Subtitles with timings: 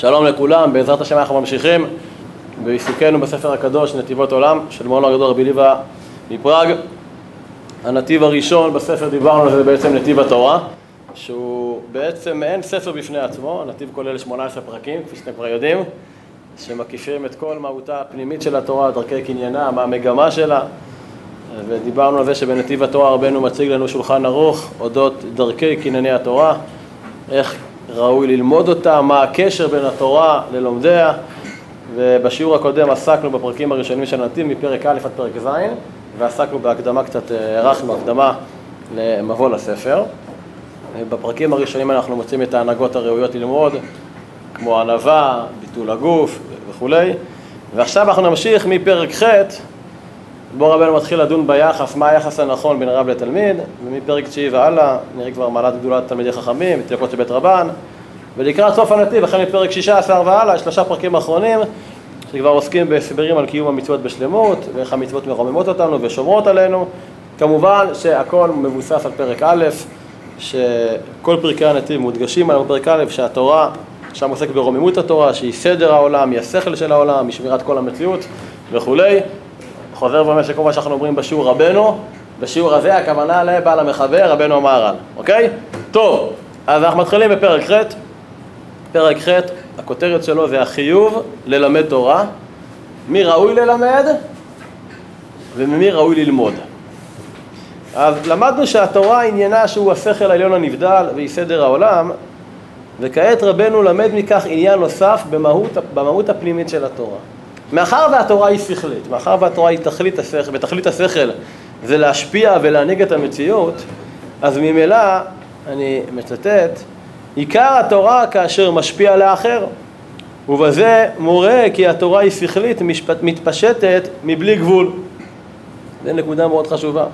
[0.00, 1.86] שלום לכולם, בעזרת השם אנחנו ממשיכים
[2.64, 5.76] בעיסוקנו בספר הקדוש נתיבות עולם של מונו הגדול רבי ליבה
[6.30, 6.68] מפראג.
[7.84, 10.60] הנתיב הראשון בספר דיברנו על זה בעצם נתיב התורה,
[11.14, 15.78] שהוא בעצם מעין ספר בפני עצמו, הנתיב כולל 18 פרקים, כפי שאתם כבר יודעים,
[16.58, 20.60] שמקיפים את כל מהותה הפנימית של התורה, דרכי קניינה, מה המגמה שלה,
[21.68, 26.56] ודיברנו על זה שבנתיב התורה רבנו מציג לנו שולחן ערוך אודות דרכי קנייני התורה,
[27.30, 27.67] איך
[27.98, 31.12] ראוי ללמוד אותה, מה הקשר בין התורה ללומדיה,
[31.94, 35.48] ובשיעור הקודם עסקנו בפרקים הראשונים של הנתיב מפרק א' עד פרק ז',
[36.18, 38.34] ועסקנו בהקדמה קצת, הארכנו הקדמה
[38.96, 40.02] למבוא לספר.
[41.08, 43.72] בפרקים הראשונים אנחנו מוצאים את ההנהגות הראויות ללמוד,
[44.54, 46.38] כמו ענווה, ביטול הגוף
[46.70, 47.12] וכולי,
[47.74, 49.22] ועכשיו אנחנו נמשיך מפרק ח'
[50.56, 53.56] בו רבנו מתחיל לדון ביחס, מה היחס הנכון בין רב לתלמיד,
[53.86, 57.68] ומפרק תשיעי והלאה נראה כבר מעלת גדולת תלמידי חכמים, תינוקות של בית רבן,
[58.36, 61.58] ולקראת סוף הנתיב, החל מפרק שישה עשר והלאה, שלושה פרקים אחרונים,
[62.32, 66.86] שכבר עוסקים בהסברים על קיום המצוות בשלמות, ואיך המצוות מרוממות אותנו ושומרות עלינו.
[67.38, 69.64] כמובן שהכל מבוסס על פרק א',
[70.38, 73.70] שכל פרקי הנתיב מודגשים על פרק א', שהתורה,
[74.14, 78.20] שם עוסק ברוממות התורה, שהיא סדר העולם, היא השכל של העולם, היא שמירת כל המציאות
[78.72, 79.20] וכולי.
[79.98, 81.98] חוזר ואומר שכל מה שאנחנו אומרים בשיעור רבנו,
[82.40, 85.48] בשיעור הזה הכוונה לבעל המחבר, רבנו המהר"ל, אוקיי?
[85.90, 86.32] טוב,
[86.66, 87.72] אז אנחנו מתחילים בפרק ח',
[88.92, 89.28] פרק ח',
[89.78, 92.24] הכותרת שלו זה החיוב ללמד תורה,
[93.08, 94.04] מי ראוי ללמד
[95.56, 96.54] וממי ראוי ללמוד.
[97.94, 102.10] אז למדנו שהתורה עניינה שהוא השכל העליון הנבדל והיא סדר העולם,
[103.00, 107.18] וכעת רבנו למד מכך עניין נוסף במהות, במהות הפנימית של התורה.
[107.72, 111.30] מאחר והתורה היא שכלית, מאחר והתורה היא תכלית השכל, ותכלית השכל
[111.84, 113.74] זה להשפיע ולהנהיג את המציאות,
[114.42, 114.96] אז ממילא,
[115.66, 116.80] אני מצטט,
[117.36, 119.66] עיקר התורה כאשר משפיע לאחר,
[120.48, 124.90] ובזה מורה כי התורה היא שכלית, משפט, מתפשטת מבלי גבול.
[126.04, 127.06] זו נקודה מאוד חשובה.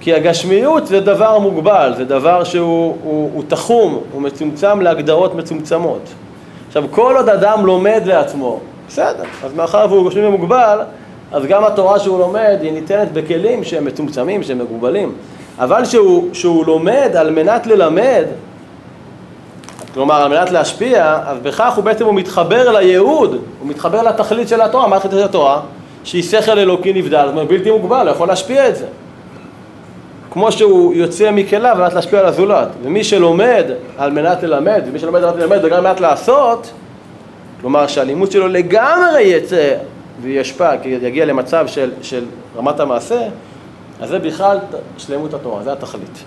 [0.00, 6.08] כי הגשמיות זה דבר מוגבל, זה דבר שהוא הוא, הוא תחום, הוא מצומצם להגדרות מצומצמות.
[6.68, 8.60] עכשיו, כל עוד אדם לומד לעצמו
[8.92, 10.80] בסדר, אז מאחר והוא גשמי ומוגבל,
[11.32, 15.12] אז גם התורה שהוא לומד היא ניתנת בכלים שהם מצומצמים, שהם מגובלים.
[15.58, 18.24] אבל שהוא, שהוא לומד על מנת ללמד,
[19.94, 23.30] כלומר על מנת להשפיע, אז בכך הוא בעצם הוא מתחבר לייעוד,
[23.60, 25.60] הוא מתחבר לתכלית של התורה, מה התכלית של התורה?
[26.04, 28.86] שהיא שכל אלוקי נבדל, זאת אומרת בלתי מוגבל, הוא יכול להשפיע את זה.
[30.30, 32.68] כמו שהוא יוצא מכליו על מנת להשפיע על הזולת.
[32.82, 33.64] ומי שלומד
[33.98, 36.72] על מנת ללמד, ומי שלומד על מנת ללמד וגם על מנת לעשות,
[37.62, 39.76] כלומר שהלימוד שלו לגמרי יצא
[40.22, 42.24] וישפע, כי יגיע למצב של, של
[42.56, 43.28] רמת המעשה,
[44.00, 44.58] אז זה בכלל
[44.98, 46.24] שלמות התורה, זה התכלית.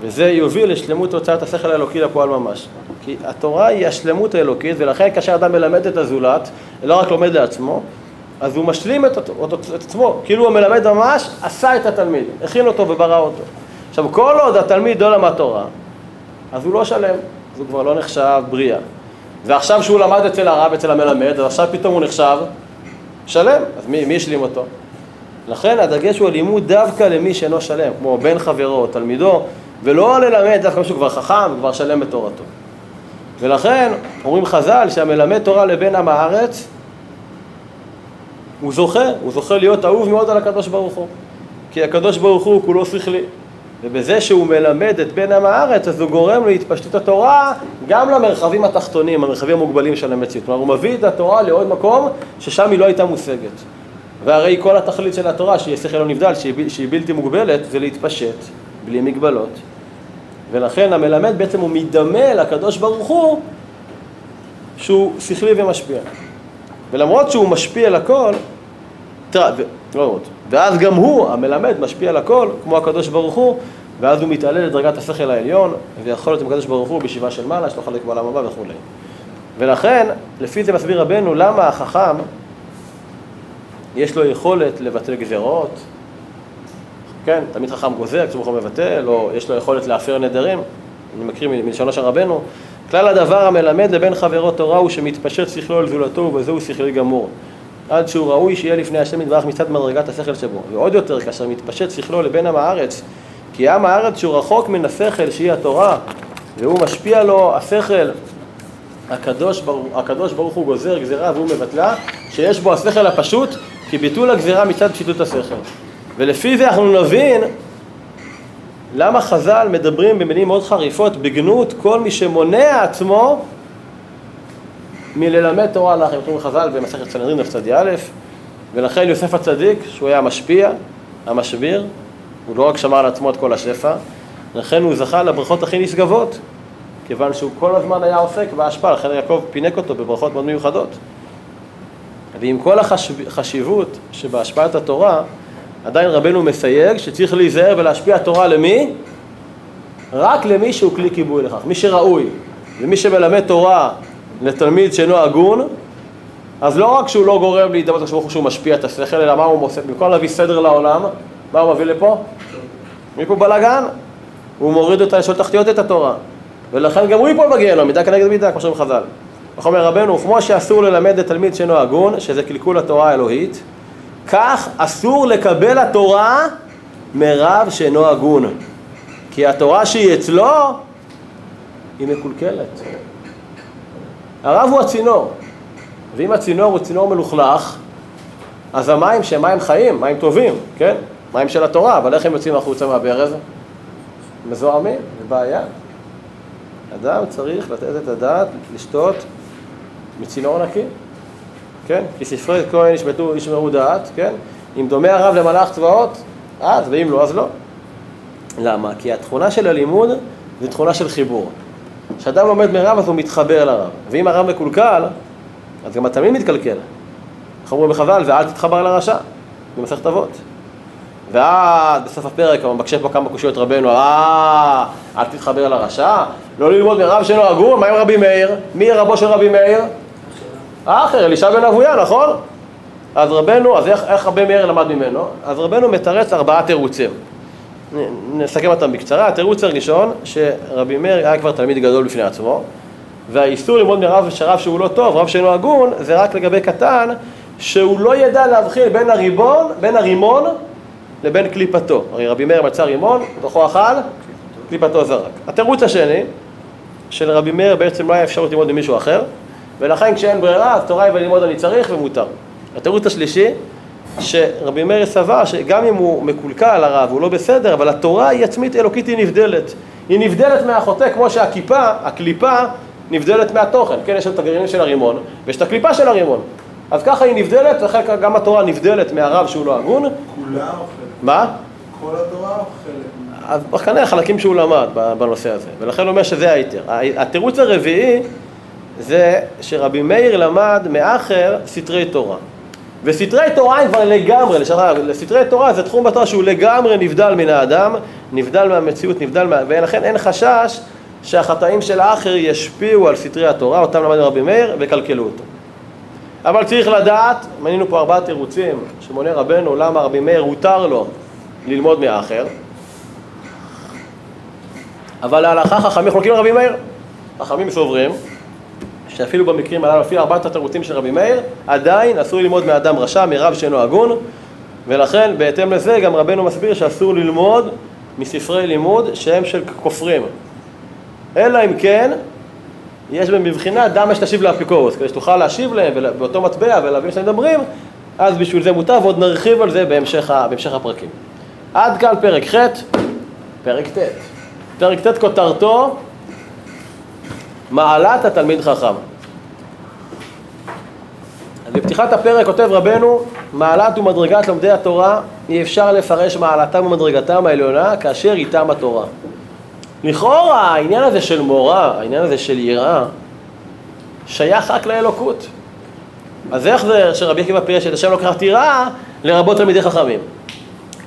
[0.00, 2.66] וזה יוביל לשלמות הוצאת השכל האלוקי לפועל ממש.
[3.04, 6.48] כי התורה היא השלמות האלוקית, ולכן כאשר אדם מלמד את הזולת,
[6.84, 7.82] לא רק לומד לעצמו,
[8.40, 12.66] אז הוא משלים את, אותו, את עצמו, כאילו הוא מלמד ממש, עשה את התלמיד, הכין
[12.66, 13.42] אותו וברא אותו.
[13.90, 15.64] עכשיו, כל עוד התלמיד לא למד תורה,
[16.52, 17.14] אז הוא לא שלם,
[17.54, 18.78] אז הוא כבר לא נחשב בריאה.
[19.46, 22.36] ועכשיו שהוא למד אצל הרב, אצל המלמד, אז עכשיו פתאום הוא נחשב
[23.26, 24.64] שלם, אז מי, השלים אותו?
[25.48, 29.42] לכן הדגש הוא הלימוד דווקא למי שאינו שלם, כמו בן חברו, תלמידו,
[29.82, 32.44] ולא ללמד דווקא מישהו כבר חכם וכבר שלם בתורתו.
[33.40, 33.92] ולכן
[34.24, 36.68] אומרים חז"ל שהמלמד תורה לבן עם הארץ
[38.60, 41.06] הוא זוכה, הוא זוכה להיות אהוב מאוד על הקדוש ברוך הוא
[41.72, 43.22] כי הקדוש ברוך הוא כולו שכלי
[43.84, 47.52] ובזה שהוא מלמד את בן עם הארץ, אז הוא גורם להתפשטות התורה
[47.88, 50.46] גם למרחבים התחתונים, המרחבים המוגבלים של המציאות.
[50.46, 52.08] כלומר, הוא מביא את התורה לעוד מקום
[52.40, 53.62] ששם היא לא הייתה מושגת.
[54.24, 58.36] והרי כל התכלית של התורה, שהיא שכל לא נבדל, שהיא, שהיא בלתי מוגבלת, זה להתפשט,
[58.84, 59.50] בלי מגבלות.
[60.50, 63.40] ולכן המלמד בעצם הוא מדמה לקדוש ברוך הוא
[64.76, 65.98] שהוא שכלי ומשפיע.
[66.90, 68.32] ולמרות שהוא משפיע על הכל,
[69.30, 69.50] תראה,
[69.94, 70.18] לא
[70.50, 73.58] ואז גם הוא, המלמד, משפיע על הכל, כמו הקדוש ברוך הוא,
[74.00, 75.74] ואז הוא מתעלה לדרגת השכל העליון,
[76.04, 78.74] ויכול להיות עם הקדוש ברוך הוא בישיבה של מעלה, יש לו חלק בעולם הבא וכולי.
[79.58, 80.06] ולכן,
[80.40, 82.16] לפי זה מסביר רבנו, למה החכם,
[83.96, 85.70] יש לו יכולת לבטל גזרות,
[87.24, 90.58] כן, תמיד חכם גוזר, כשהוא מבטל, או יש לו יכולת להפר נדרים,
[91.16, 92.40] אני מקריא מלשונו של רבנו,
[92.90, 97.28] כלל הדבר המלמד לבן חברו תורה הוא שמתפשט שכלו על זולתו ובזהו שכלי גמור.
[97.90, 100.62] עד שהוא ראוי שיהיה לפני השם יתברך מצד מדרגת השכל שבו.
[100.72, 103.02] ועוד יותר, כאשר מתפשט שכלו לבן עם הארץ,
[103.52, 105.98] כי עם הארץ שהוא רחוק מן השכל שהיא התורה,
[106.58, 108.08] והוא משפיע לו השכל,
[109.10, 111.94] הקדוש, ברוך, הקדוש ברוך הוא גוזר גזירה והוא מבטלה,
[112.30, 113.50] שיש בו השכל הפשוט,
[113.90, 115.54] כי ביטול הגזירה מצד פשיטות השכל.
[116.16, 117.40] ולפי זה אנחנו נבין
[118.94, 123.44] למה חז"ל מדברים במילים מאוד חריפות בגנות כל מי שמונע עצמו
[125.16, 126.20] מללמד תורה לאחרים.
[126.20, 127.90] אנחנו חז"ל במסכת סנהדרין דף צדי א',
[128.74, 130.70] ולכן יוסף הצדיק, שהוא היה המשפיע,
[131.26, 131.86] המשביר,
[132.46, 133.94] הוא לא רק שמר על עצמו את כל השפע,
[134.54, 136.38] לכן הוא זכה לברכות הכי נשגבות,
[137.06, 140.88] כיוון שהוא כל הזמן היה עוסק בהשפעה, לכן יעקב פינק אותו בברכות מאוד מיוחדות.
[142.40, 145.22] ועם כל החשיבות שבהשפעת התורה,
[145.84, 148.90] עדיין רבנו מסייג שצריך להיזהר ולהשפיע תורה למי?
[150.12, 152.26] רק למי שהוא כלי כיבוי לכך, מי שראוי.
[152.80, 153.92] ומי שמלמד תורה
[154.42, 155.68] לתלמיד שאינו הגון,
[156.60, 159.36] אז לא רק שהוא לא גורם להידמות לקדוש ברוך הוא שהוא משפיע את השכל, אלא
[159.36, 159.80] מה הוא עושה?
[159.80, 161.02] במקום להביא סדר לעולם,
[161.52, 162.16] מה הוא מביא לפה?
[163.14, 163.84] מביא פה בלאגן.
[164.58, 166.14] הוא מוריד אותה לשאול תחתיות את התורה.
[166.70, 169.02] ולכן גם הוא ייפול בגיהנום, מידה כנגד מידה, כמו שאומרים חז"ל.
[169.56, 173.62] איך אומר רבנו, כמו שאסור ללמד את תלמיד שאינו הגון, שזה קלקול התורה האלוהית,
[174.28, 176.46] כך אסור לקבל התורה
[177.14, 178.54] מרב שאינו הגון.
[179.30, 180.52] כי התורה שהיא אצלו,
[181.98, 182.80] היא מקולקלת.
[184.44, 185.30] הרב הוא הצינור,
[186.16, 187.76] ואם הצינור הוא צינור מלוכלך,
[188.72, 190.94] אז המים שהם מים חיים, מים טובים, כן?
[191.34, 193.34] מים של התורה, אבל איך הם יוצאים החוצה מהברז?
[194.48, 195.62] מזוהמים, זה בעיה.
[196.94, 199.16] אדם צריך לתת את הדעת, לשתות
[200.20, 200.82] מצינור נקי,
[201.86, 202.04] כן?
[202.18, 204.32] כי ספרי כהן ישמטו, ישמרו דעת, כן?
[204.76, 206.18] אם דומה הרב למלאך צבאות,
[206.60, 207.46] אז, ואם לא, אז לא.
[208.58, 208.92] למה?
[208.98, 210.10] כי התכונה של הלימוד
[210.60, 211.50] זה תכונה של חיבור.
[212.18, 215.02] כשאדם לומד מרב אז הוא מתחבר לרב, ואם הרב מקולקל,
[215.86, 216.76] אז גם התלמיד מתקלקל.
[217.64, 219.16] איך אומרים בחבל, ואל תתחבר לרשע,
[219.78, 220.30] במסכת אבות.
[221.32, 224.86] ואז בסוף הפרק הוא מבקש פה כמה קושיות רבנו, אה,
[225.18, 226.24] אל תתחבר לרשע,
[226.58, 228.56] לא ללמוד מרב שלו הגון, מה עם רבי מאיר?
[228.74, 229.80] מי רבו של רבי מאיר?
[230.86, 232.28] האחר, אלישע בן אבויה, נכון?
[233.14, 235.26] אז רבנו, אז איך, איך רבי מאיר למד ממנו?
[235.44, 237.10] אז רבנו מתרץ ארבעה תירוצים.
[238.34, 239.28] נסכם אותם בקצרה.
[239.28, 242.62] התירוץ הראשון, שרבי מאיר היה כבר תלמיד גדול בפני עצמו,
[243.32, 247.08] והאיסור ללמוד מרב שרב שהוא לא טוב, רב שאינו הגון, זה רק לגבי קטן,
[247.58, 250.44] שהוא לא ידע להבחין בין הריבון, בין הרימון
[251.24, 252.04] לבין קליפתו.
[252.12, 253.94] הרי רבי מאיר מצא רימון, בתוכו אכל,
[254.68, 255.30] קליפתו זרק.
[255.46, 256.22] התירוץ השני,
[257.10, 259.22] של רבי מאיר בעצם לא היה אפשרות ללמוד ממישהו אחר,
[259.78, 262.26] ולכן כשאין ברירה, אז תורה וללמוד אני צריך ומותר.
[262.76, 263.46] התירוץ השלישי,
[264.20, 268.76] שרבי מאיר סבר שגם אם הוא מקולקל הרב, הוא לא בסדר, אבל התורה היא עצמית
[268.76, 269.74] אלוקית, היא נבדלת.
[270.08, 272.56] היא נבדלת מהחוטא כמו שהכיפה, הקליפה,
[273.10, 273.96] נבדלת מהתוכן.
[274.06, 275.16] כן, יש את הגרעינים של הרימון,
[275.46, 276.40] ויש את הקליפה של הרימון.
[276.90, 280.02] אז ככה היא נבדלת, וכן גם התורה נבדלת מהרב שהוא לא הגון.
[280.02, 280.84] כולה או?
[281.22, 281.46] מה?
[282.00, 283.14] כל התורה או חלק?
[283.48, 284.88] אז כנראה חלקים שהוא למד
[285.18, 286.80] בנושא הזה, ולכן הוא אומר שזה ההיתר.
[287.16, 288.22] התירוץ הרביעי
[289.00, 292.36] זה שרבי מאיר למד מאחר סתרי תורה.
[293.04, 294.58] וסתרי תורה הם כבר לגמרי,
[295.06, 297.94] לסתרי תורה זה תחום בתורה שהוא לגמרי נבדל מן האדם,
[298.32, 299.56] נבדל מהמציאות, נבדל מה...
[299.68, 300.80] ולכן אין חשש
[301.22, 305.42] שהחטאים של האחר ישפיעו על סתרי התורה, אותם למד רבי מאיר, ויקלקלו אותו.
[306.44, 311.06] אבל צריך לדעת, מנינו פה ארבעה תירוצים שמונה רבנו למה רבי מאיר הותר לו
[311.66, 312.44] ללמוד מהאחר,
[315.22, 316.72] אבל להלכה חכמים חולקים לרבי מאיר.
[317.40, 318.10] חכמים סוברים
[319.14, 323.54] שאפילו במקרים הללו, לפי ארבעת התירוצים של רבי מאיר, עדיין אסור ללמוד מאדם רשע, מרב
[323.54, 324.18] שאינו הגון,
[324.88, 327.70] ולכן בהתאם לזה גם רבנו מסביר שאסור ללמוד
[328.18, 330.22] מספרי לימוד שהם של כופרים.
[331.36, 332.10] אלא אם כן,
[333.12, 337.60] יש בהם בבחינת דמה שתשיב לאפיקורוס, כדי שתוכל להשיב להם באותו מטבע ולהבין שאתם מדברים,
[338.18, 341.08] אז בשביל זה מותר, ועוד נרחיב על זה בהמשך, בהמשך הפרקים.
[341.74, 342.56] עד כאן פרק ח',
[343.64, 343.98] פרק ט'.
[344.78, 345.96] פרק ט' כותרתו
[347.74, 348.94] מעלת התלמיד חכם.
[351.66, 357.96] אז בפתיחת הפרק כותב רבנו, מעלת ומדרגת לומדי התורה, אי אפשר לפרש מעלתם ומדרגתם העליונה
[357.96, 359.06] כאשר איתם התורה.
[360.04, 363.04] לכאורה העניין הזה של מורה, העניין הזה של יראה,
[364.26, 365.46] שייך רק לאלוקות.
[366.52, 368.88] אז איך זה שרבי עקיבא פירש את השם לא קראת יראה
[369.24, 370.20] לרבות תלמידי חכמים?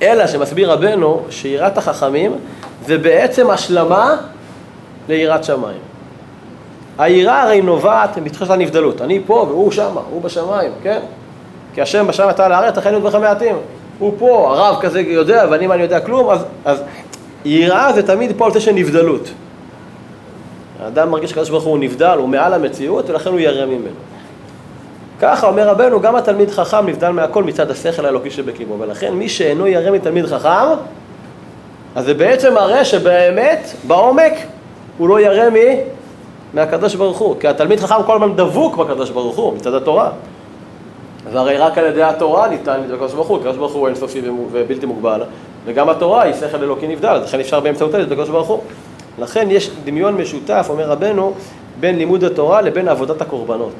[0.02, 2.32] אלא שמסביר רבנו שיראת החכמים
[2.86, 4.16] זה בעצם השלמה
[5.08, 5.87] ליראת שמיים.
[6.98, 9.02] היראה הרי נובעת מתחושת הנבדלות.
[9.02, 11.00] אני פה והוא שמה, הוא בשמיים, כן?
[11.74, 13.56] כי השם בשמיים אתה על הארץ, לכן ידברך מעטים.
[13.98, 16.82] הוא פה, הרב כזה יודע ואני מה אני יודע כלום, אז, אז
[17.44, 19.30] יראה זה תמיד פה על של נבדלות.
[20.82, 23.96] האדם מרגיש שקדוש ברוך הוא נבדל, הוא מעל המציאות ולכן הוא ירא ממנו.
[25.20, 29.66] ככה אומר רבנו, גם התלמיד חכם נבדל מהכל מצד השכל האלוקי שבקימו, ולכן מי שאינו
[29.66, 30.68] ירא מתלמיד חכם,
[31.94, 34.32] אז זה בעצם מראה שבאמת, בעומק,
[34.98, 35.76] הוא לא ירא מי?
[36.54, 40.10] מהקדוש ברוך הוא, כי התלמיד חכם כל הזמן דבוק בקדוש ברוך הוא, מצד התורה.
[41.32, 45.22] והרי רק על ידי התורה ניתן לקדוש ברוך הוא, הקדוש ברוך הוא אינסופי ובלתי מוגבל,
[45.64, 48.60] וגם התורה היא שכל אלוקי נבדל, לכן אפשר באמצעותה לקדוש ברוך הוא.
[49.18, 51.32] לכן יש דמיון משותף, אומר רבנו,
[51.80, 53.74] בין לימוד התורה לבין עבודת הקורבנות.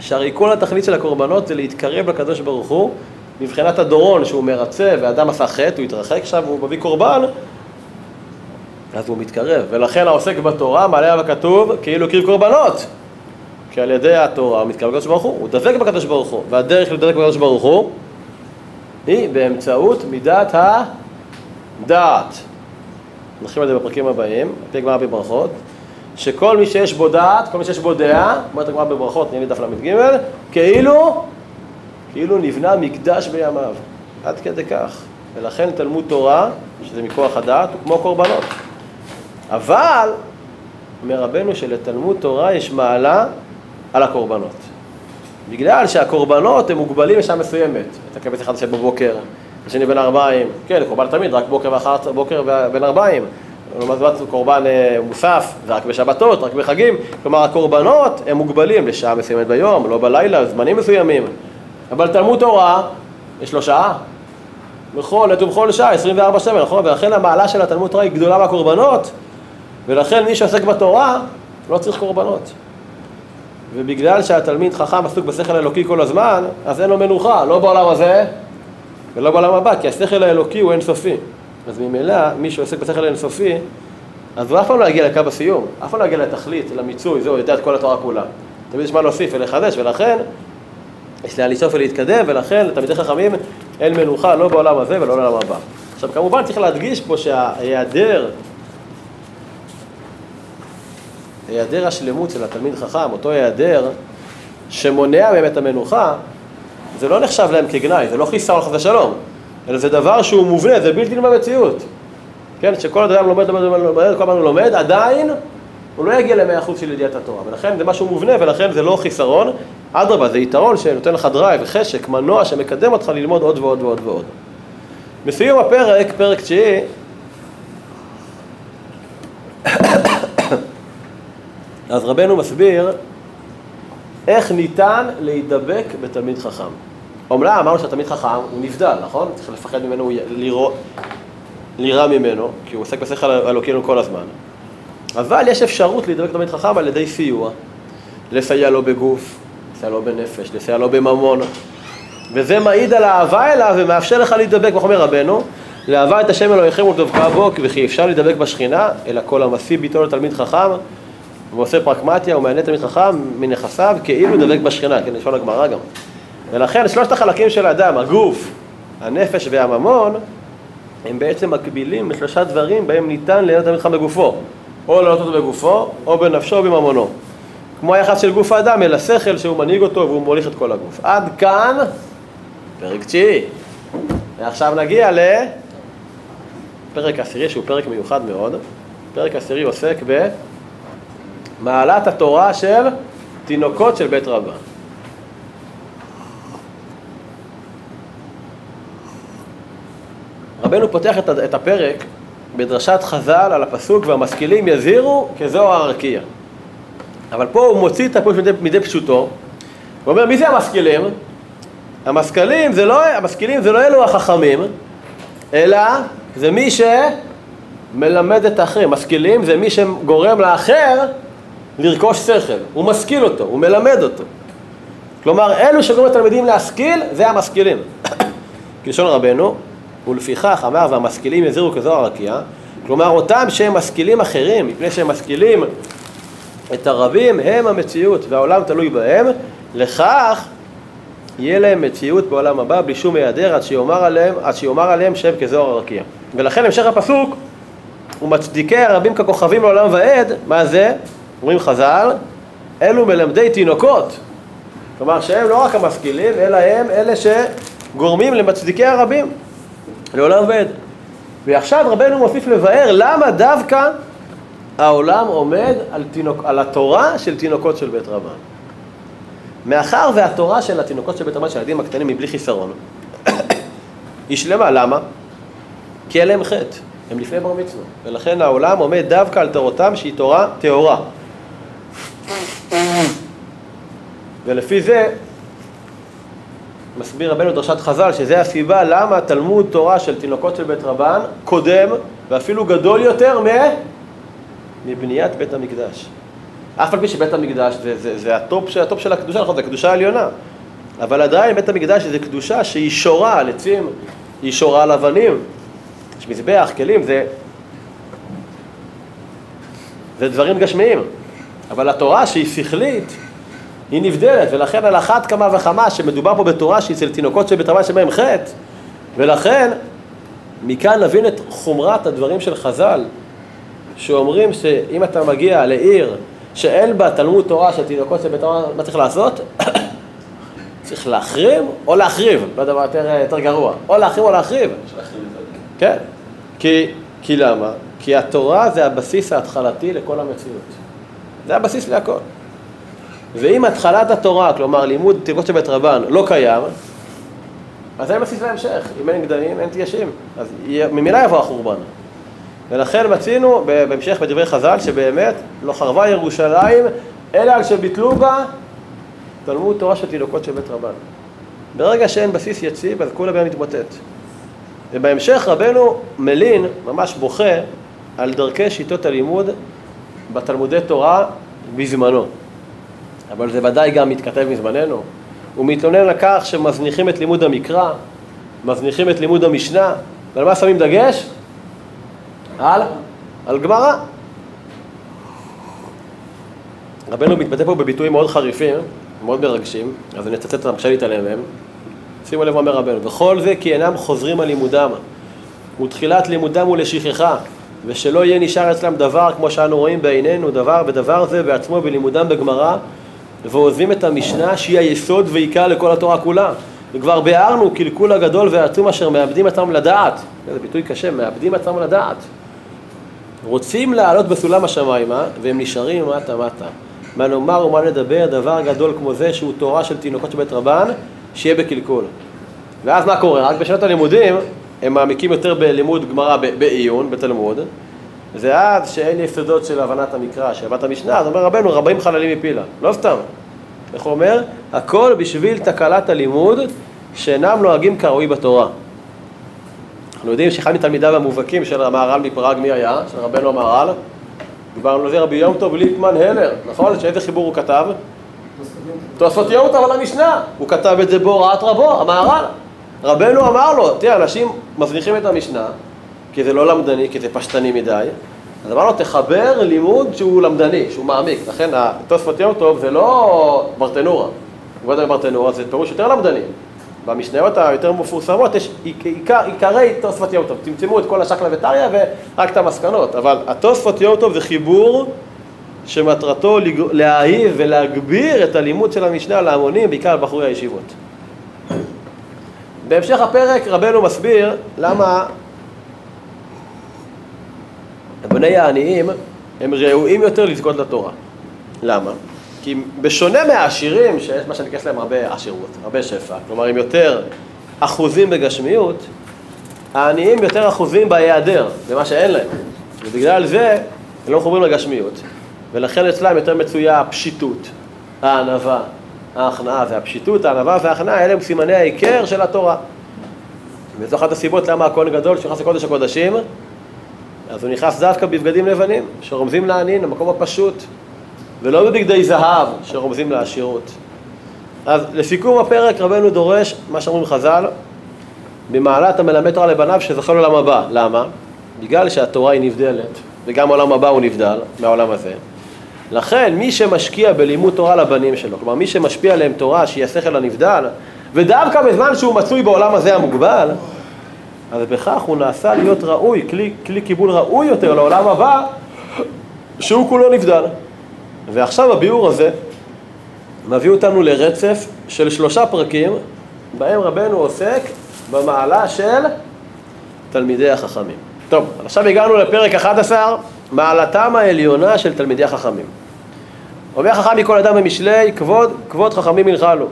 [0.00, 2.90] שהרי כל התכלית של הקורבנות זה להתקרב לקדוש ברוך הוא,
[3.40, 7.22] מבחינת הדורון שהוא מרצה ואדם עשה חטא, הוא התרחק עכשיו והוא מביא קורבן,
[8.96, 9.66] אז הוא מתקרב.
[9.70, 12.86] ולכן העוסק בתורה, מעלה עליו הכתוב, כאילו הקריב קורבנות.
[13.70, 16.42] כי על ידי התורה הוא מתקרב לקדוש ברוך הוא, הוא דבק בקדוש ברוך הוא.
[16.50, 17.90] והדרך לדבק בקדוש ברוך הוא
[19.06, 20.54] היא באמצעות מידת
[21.84, 22.38] הדעת.
[23.42, 25.50] נתחיל על זה בפרקים הבאים, על פי גמרא בברכות,
[26.16, 29.46] שכל מי שיש בו דעת, כל מי שיש בו דעה, אומרת הגמרא בברכות, נראה לי
[29.46, 29.96] דף ל"ג,
[30.52, 31.24] כאילו,
[32.12, 33.74] כאילו נבנה מקדש בימיו.
[34.24, 35.02] עד כדי כך.
[35.34, 36.50] ולכן תלמוד תורה,
[36.84, 38.44] שזה מכוח הדעת, הוא כמו קורבנות.
[39.50, 40.08] אבל,
[41.02, 43.26] אומר רבנו שלתלמוד תורה יש מעלה
[43.92, 44.56] על הקורבנות.
[45.50, 47.86] בגלל שהקורבנות הם מוגבלים לשעה מסוימת.
[48.12, 49.14] אתה קבץ אחד של בבוקר,
[49.66, 53.24] השני בין ארבעים, כן, קורבן תמיד, רק בוקר ואחר בוקר בין ארבעים.
[53.78, 56.96] לעומת זאת קורבן אה, מוסף, זה רק בשבתות, רק בחגים.
[57.22, 61.24] כלומר, הקורבנות הם מוגבלים לשעה מסוימת ביום, לא בלילה, זמנים מסוימים.
[61.92, 62.82] אבל תלמוד תורה,
[63.42, 63.98] יש לו שעה.
[64.94, 66.86] בכל עת ובכל שעה, 24/7, נכון?
[66.86, 69.10] ולכן המעלה של התלמוד תורה היא גדולה מהקורבנות,
[69.86, 71.20] ולכן מי שעוסק בתורה
[71.70, 72.52] לא צריך קורבנות.
[73.74, 78.24] ובגלל שהתלמיד חכם עסוק בשכל האלוקי כל הזמן, אז אין לו מנוחה, לא בעולם הזה
[79.14, 81.16] ולא בעולם הבא, כי השכל האלוקי הוא אינסופי.
[81.68, 83.52] אז ממילא, מי שעוסק בשכל האינסופי,
[84.36, 87.38] אז הוא אף פעם לא יגיע לקו הסיום, אף פעם לא יגיע לתכלית, למיצוי, זהו,
[87.38, 88.22] יודע את כל התורה כולה.
[88.70, 90.18] תמיד יש מה להוסיף ולחדש, ולכן
[91.24, 93.32] יש לאן לשאוף ולהתקדם, ולכן לתלמידי חכמים
[93.80, 95.56] אין מנוחה לא בעולם הזה ולא בעולם הבא.
[95.94, 98.30] עכשיו, כמובן צריך להדגיש פה שההיעדר
[101.48, 103.90] היעדר השלמות של התלמיד חכם, אותו היעדר
[104.70, 106.14] שמונע מהם את המנוחה,
[106.98, 109.14] זה לא נחשב להם כגנאי, זה לא חיסרון חס ושלום,
[109.68, 111.82] אלא זה דבר שהוא מובנה, זה בלתי במציאות.
[112.60, 115.30] כן, שכל אדם לומד, לומד, לומד, כל הזמן הוא לומד, עדיין
[115.96, 118.96] הוא לא יגיע למאה אחוז של ידיעת התורה, ולכן זה משהו מובנה, ולכן זה לא
[118.96, 119.52] חיסרון,
[119.92, 124.24] אדרבה, זה יתרון שנותן לך drive, חשק, מנוע שמקדם אותך ללמוד עוד ועוד ועוד ועוד.
[125.26, 126.80] בסיום הפרק, פרק תשיעי,
[131.90, 132.92] אז רבנו מסביר
[134.28, 136.64] איך ניתן להידבק בתלמיד חכם.
[137.30, 139.28] אומנם אמרנו שהתלמיד חכם הוא נבדל, נכון?
[139.34, 140.10] צריך לפחד ממנו,
[141.78, 144.24] לירא ממנו, כי הוא עוסק בשכל אלוקינו כל הזמן.
[145.16, 147.50] אבל יש אפשרות להידבק בתלמיד חכם על ידי סיוע.
[148.32, 149.38] לסייע לו בגוף,
[149.74, 151.40] לסייע לו בנפש, לסייע לו בממון.
[152.32, 155.42] וזה מעיד על האהבה אליו ומאפשר לך להידבק, כמו אומר רבנו,
[155.88, 160.32] לאהבה את השם אלוהיכם ולדבקה בו, וכי אפשר להידבק בשכינה, אלא כל המשיא ביטו לתלמיד
[160.32, 160.70] חכם,
[161.56, 165.78] ועושה פרקמטיה ומענה תלמיד חכם מנכסיו כאילו דבק בשכינה, כן, לשאול הגמרא גם.
[166.50, 168.50] ולכן שלושת החלקים של האדם, הגוף,
[169.00, 170.14] הנפש והממון,
[171.04, 174.34] הם בעצם מקבילים בשלושה דברים בהם ניתן ליהנות חכם בגופו.
[174.88, 177.08] או לעלות אותו בגופו, או בנפשו או בממונו.
[177.80, 181.00] כמו היחס של גוף האדם אל השכל שהוא מנהיג אותו והוא מוליך את כל הגוף.
[181.02, 181.76] עד כאן,
[182.80, 183.44] פרק תשיעי.
[184.38, 185.10] ועכשיו נגיע
[186.92, 188.56] לפרק עשירי שהוא פרק מיוחד מאוד.
[189.14, 190.28] פרק עשירי עוסק ב...
[191.60, 192.86] מעלת התורה של
[193.44, 194.52] תינוקות של בית רבן.
[200.64, 202.04] רבנו פותח את הפרק
[202.56, 206.20] בדרשת חז"ל על הפסוק והמשכילים יזהירו כזוהר הרקיע.
[207.32, 209.28] אבל פה הוא מוציא את הפרק מדי, מדי פשוטו, הוא
[210.06, 211.00] אומר מי זה המשכילים?
[212.06, 214.60] המשכילים זה לא, המשכילים זה לא אלו החכמים,
[215.54, 215.78] אלא
[216.36, 218.90] זה מי שמלמד את האחרים.
[218.90, 221.06] משכילים זה מי שגורם לאחר
[221.78, 224.24] לרכוש שכל, הוא משכיל אותו, הוא מלמד אותו.
[225.22, 227.78] כלומר, אלו שגורמים לתלמידים להשכיל, זה המשכילים.
[228.84, 229.54] כלשון רבנו,
[230.08, 232.40] ולפיכך אמר והמשכילים יזירו כזוהר רקיע,
[232.86, 235.64] כלומר אותם שהם משכילים אחרים, מפני שהם משכילים
[236.74, 239.26] את הרבים, הם המציאות והעולם תלוי בהם,
[239.74, 240.44] לכך
[241.38, 245.34] יהיה להם מציאות בעולם הבא בלי שום היעדר עד שיאמר עליהם, עד שיאמר עליהם שהם
[245.40, 246.02] כזוהר הרקיע.
[246.36, 247.36] ולכן המשך הפסוק,
[248.22, 250.92] ומצדיקי הרבים ככוכבים לעולם ועד, מה זה?
[251.46, 252.12] אומרים חז"ל,
[252.82, 254.16] אלו מלמדי תינוקות.
[254.98, 259.30] כלומר שהם לא רק המשכילים, אלא הם אלה שגורמים למצדיקי הרבים,
[260.14, 260.68] לעולם ועד.
[261.44, 263.90] ועכשיו רבנו מוסיף לבאר למה דווקא
[264.78, 268.36] העולם עומד על, תינוק, על התורה של תינוקות של בית רבן.
[269.66, 272.72] מאחר והתורה של התינוקות של בית רבן, של הילדים הקטנים, היא בלי חיסרון,
[274.28, 274.98] היא שלמה, למה?
[276.08, 276.76] כי אין להם חטא,
[277.10, 281.00] הם לפני בר מצווה, ולכן העולם עומד דווקא על תורתם שהיא תורה טהורה.
[284.46, 285.14] ולפי זה
[286.98, 291.88] מסביר רבנו דרשת חז"ל שזה הסיבה למה תלמוד תורה של תינוקות של בית רבן קודם
[292.28, 293.46] ואפילו גדול יותר מ...
[294.86, 296.06] מבניית בית המקדש.
[296.76, 299.42] אף על פי שבית המקדש זה, זה, זה ה top של ה top של הקדושה,
[299.42, 300.28] נכון, זה הקדושה העליונה.
[301.00, 303.88] אבל עדיין בית המקדש זה קדושה שהיא שורה על עצים,
[304.42, 305.38] היא שורה על אבנים.
[306.18, 307.26] יש מזבח, כלים, זה...
[310.18, 311.02] זה דברים גשמיים.
[311.70, 313.16] אבל התורה שהיא שכלית,
[313.90, 317.68] היא נבדלת, ולכן על אחת כמה וכמה שמדובר פה בתורה שהיא אצל תינוקות של בית
[317.68, 318.50] רבן שבהם חטא,
[319.16, 319.70] ולכן
[320.66, 323.04] מכאן נבין את חומרת הדברים של חז"ל,
[323.96, 326.16] שאומרים שאם אתה מגיע לעיר
[326.54, 329.40] שאין בה תלמוד תורה של תינוקות של בית רבן, מה צריך לעשות?
[330.82, 334.70] צריך להחרים או להחריב, לא יודע מה יותר, יותר גרוע, או להחרים או להחריב.
[335.78, 335.96] כן,
[336.58, 336.86] כי,
[337.22, 337.70] כי למה?
[338.00, 340.85] כי התורה זה הבסיס ההתחלתי לכל המציאות.
[341.46, 342.18] זה הבסיס להכל.
[343.34, 346.62] ואם התחלת התורה, כלומר לימוד תיבות של בית רבן, לא קיים,
[347.98, 348.88] אז אין בסיס להמשך.
[349.02, 350.10] אם אין גדלים, אין תיישים.
[350.38, 350.46] אז
[350.92, 351.76] ממילא יבוא החורבן.
[352.68, 356.84] ולכן מצינו בהמשך בדברי חז"ל שבאמת לא חרבה ירושלים
[357.34, 358.44] אלא על שביטלו בה
[359.44, 360.92] תלמוד תורה של תינוקות של בית רבן.
[361.76, 363.94] ברגע שאין בסיס יציב אז כולה בהם מתמוטט.
[364.92, 367.54] ובהמשך רבנו מלין, ממש בוכה,
[368.18, 369.50] על דרכי שיטות הלימוד
[370.36, 371.26] בתלמודי תורה
[371.76, 372.26] בזמנו.
[373.32, 375.02] אבל זה ודאי גם מתכתב מזמננו.
[375.54, 377.92] הוא מתלונן על כך שמזניחים את לימוד המקרא,
[378.64, 379.94] מזניחים את לימוד המשנה,
[380.34, 381.26] ועל מה שמים דגש?
[382.58, 382.82] על?
[383.46, 383.92] על גמרא.
[387.12, 388.74] רבנו מתבטא פה בביטויים מאוד חריפים,
[389.24, 391.38] מאוד מרגשים, אז אני אצטט אותם קשה להתעלם מהם.
[392.26, 394.90] שימו לב מה אומר רבנו, וכל זה כי אינם חוזרים על לימודם,
[395.82, 397.36] ותחילת לימודם הוא לשכחה,
[397.86, 402.76] ושלא יהיה נשאר אצלם דבר כמו שאנו רואים בעינינו, דבר ודבר זה בעצמו בלימודם בגמרא,
[403.44, 406.52] ועוזבים את המשנה שהיא היסוד ועיקר לכל התורה כולה.
[406.92, 410.20] וכבר ביארנו קלקול הגדול והעצום אשר מאבדים עצמם לדעת,
[410.52, 412.16] זה ביטוי קשה, מאבדים עצמם לדעת.
[413.46, 416.64] רוצים לעלות בסולם השמיימה, והם נשארים מטה מטה.
[417.16, 420.88] מה נאמר ומה נדבר, דבר גדול כמו זה שהוא תורה של תינוקות של בית רבן,
[421.34, 422.04] שיהיה בקלקול.
[422.84, 423.48] ואז מה קורה?
[423.48, 424.36] רק בשנות הלימודים
[424.82, 427.60] הם מעמיקים יותר בלימוד גמרא בעיון, בתלמוד,
[428.34, 432.62] ואז שאין יסודות של הבנת המקרא, של הבנת המשנה, אז אומר רבנו, רבים חללים מפילה.
[432.82, 433.16] לא סתם.
[433.94, 434.42] איך הוא אומר?
[434.72, 436.58] הכל בשביל תקלת הלימוד
[437.14, 438.68] שאינם נוהגים כראוי בתורה.
[440.14, 442.98] אנחנו יודעים שאחד מתלמידיו המובהקים של המהר"ל מפראג, מי היה?
[443.12, 443.88] של רבנו המהר"ל?
[444.74, 447.00] דיברנו על זה רבי יום טוב ליטמן הלר, נכון?
[447.00, 447.86] שאיזה חיבור הוא כתב?
[449.18, 450.42] תוספות יום טוב על המשנה.
[450.58, 452.44] הוא כתב את זה בהוראת רבו, המהר"ל.
[453.04, 455.66] רבנו אמר לו, תראה, אנשים מזניחים את המשנה,
[456.36, 458.06] כי זה לא למדני, כי זה פשטני מדי,
[458.66, 461.38] אז אמר לו, תחבר לימוד שהוא למדני, שהוא מעמיק.
[461.48, 464.28] לכן התוספות יום טוב זה לא ברטנורה.
[464.86, 466.40] לא ברטנורה זה פירוש יותר למדני.
[467.06, 468.70] במשניות היותר מפורסמות יש
[469.02, 470.56] עיקר, עיקרי תוספות יום טוב.
[470.64, 471.86] צמצמו את כל השקלא וטריא
[472.36, 473.14] ורק את המסקנות.
[473.14, 475.06] אבל התוספות יום טוב זה חיבור
[475.86, 476.58] שמטרתו
[476.92, 480.94] להאהיב ולהגביר את הלימוד של המשנה להמונים, בעיקר על בחורי הישיבות.
[482.88, 485.26] בהמשך הפרק רבנו מסביר למה
[488.28, 489.10] בני העניים
[489.60, 491.12] הם ראויים יותר לזכות לתורה.
[491.82, 492.10] למה?
[492.62, 497.22] כי בשונה מהעשירים, שיש מה שנקרא להם הרבה עשירות, הרבה שפע, כלומר הם יותר
[497.80, 499.06] אחוזים בגשמיות,
[499.94, 502.46] העניים יותר אחוזים בהיעדר, במה שאין להם.
[503.04, 503.78] ובגלל זה
[504.26, 505.20] הם לא מחוברים לגשמיות.
[505.72, 507.68] ולכן אצלם יותר מצויה הפשיטות,
[508.22, 508.80] הענווה,
[509.36, 512.76] ההכנעה, והפשיטות, הענווה וההכנעה, אלה הם סימני העיקר של התורה.
[513.98, 516.32] וזו אחת הסיבות למה הכהן גדול שנכנס לקודש הקודשים,
[517.50, 520.82] אז הוא נכנס דווקא בבגדים לבנים, שרומזים לעניים, למקום הפשוט,
[521.62, 523.90] ולא בבגדי זהב, שרומזים לעשירות.
[524.86, 527.66] אז לסיכום הפרק רבנו דורש, מה שאומרים חז"ל,
[528.70, 530.86] במעלת המלמד תורה לבניו שזכה לעולם הבא.
[530.90, 531.24] למה?
[531.80, 535.32] בגלל שהתורה היא נבדלת, וגם העולם הבא הוא נבדל מהעולם הזה.
[536.10, 540.84] לכן מי שמשקיע בלימוד תורה לבנים שלו, כלומר מי שמשפיע עליהם תורה שהיא השכל הנבדל,
[541.34, 543.68] ודווקא בזמן שהוא מצוי בעולם הזה המוגבל,
[544.72, 548.66] אז בכך הוא נעשה להיות ראוי, כלי, כלי קיבול ראוי יותר לעולם הבא,
[549.80, 550.64] שהוא כולו נבדל.
[551.52, 552.50] ועכשיו הביאור הזה
[553.68, 556.12] מביא אותנו לרצף של שלושה פרקים,
[556.78, 557.80] בהם רבנו עוסק
[558.30, 559.22] במעלה של
[560.30, 561.16] תלמידי החכמים.
[561.48, 563.36] טוב, עכשיו הגענו לפרק 11,
[563.72, 565.86] מעלתם העליונה של תלמידי החכמים.
[566.96, 569.86] אומר חכם מכל אדם במשלי, כבוד, כבוד חכמים ינחלו.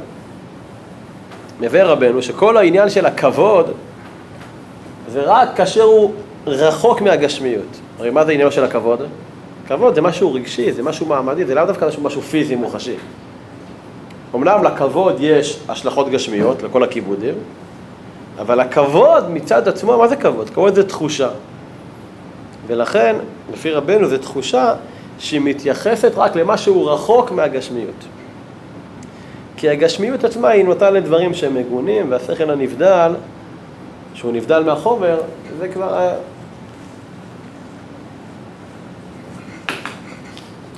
[1.60, 3.70] מביא רבנו שכל העניין של הכבוד
[5.14, 6.12] זה רק כאשר הוא
[6.46, 7.80] רחוק מהגשמיות.
[7.98, 9.02] הרי מה זה עניינו של הכבוד?
[9.68, 12.94] כבוד זה משהו רגשי, זה משהו מעמדי, זה לאו דווקא משהו פיזי מוחשי.
[14.34, 17.34] אמנם לכבוד יש השלכות גשמיות, לכל הכיבודים,
[18.38, 20.50] אבל הכבוד מצד עצמו, מה זה כבוד?
[20.50, 21.28] כבוד זה תחושה.
[22.66, 23.16] ולכן,
[23.52, 24.74] לפי רבנו, זו תחושה
[25.18, 28.04] שהיא מתייחסת רק למה שהוא רחוק מהגשמיות.
[29.56, 33.12] כי הגשמיות עצמה היא נוטה לדברים שהם מגונים, והשכל הנבדל,
[34.14, 35.20] שהוא נבדל מהחומר,
[35.58, 36.10] זה כבר...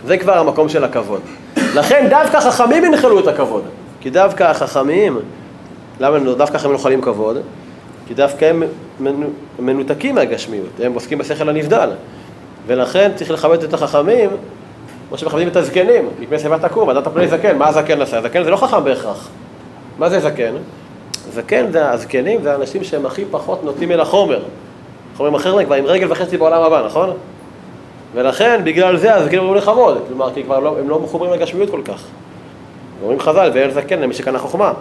[0.05, 1.21] זה כבר המקום של הכבוד.
[1.57, 3.65] לכן דווקא חכמים ינחלו את הכבוד.
[4.01, 5.19] כי דווקא החכמים,
[6.01, 7.37] למה דווקא הם נוחלים כבוד?
[8.09, 8.63] כי דווקא הם
[9.59, 11.91] מנותקים מהגשמיות, הם עוסקים בשכל הנבדל.
[12.67, 14.31] ולכן צריך לכבד את החכמים,
[15.09, 18.19] כמו שמכבדים את הזקנים, מפני שיבה תקום, ועדת הפני זקן, מה הזקן עשה?
[18.19, 19.29] הזקן זה לא חכם בהכרח.
[19.99, 20.55] מה זה זקן?
[21.37, 24.43] זקן זה הזקנים, זה האנשים שהם הכי פחות נוטים אל החומר.
[25.17, 27.11] חומרים אחרים כבר עם רגל וחצי בעולם הבא, נכון?
[28.15, 31.81] ולכן, בגלל זה הזקנים אומרים לכבוד, כלומר, כי כבר לא, הם לא מחוברים לגשמיות כל
[31.85, 32.03] כך.
[33.03, 34.73] אומרים חז"ל, ואין זקן למי שקנה חוכמה.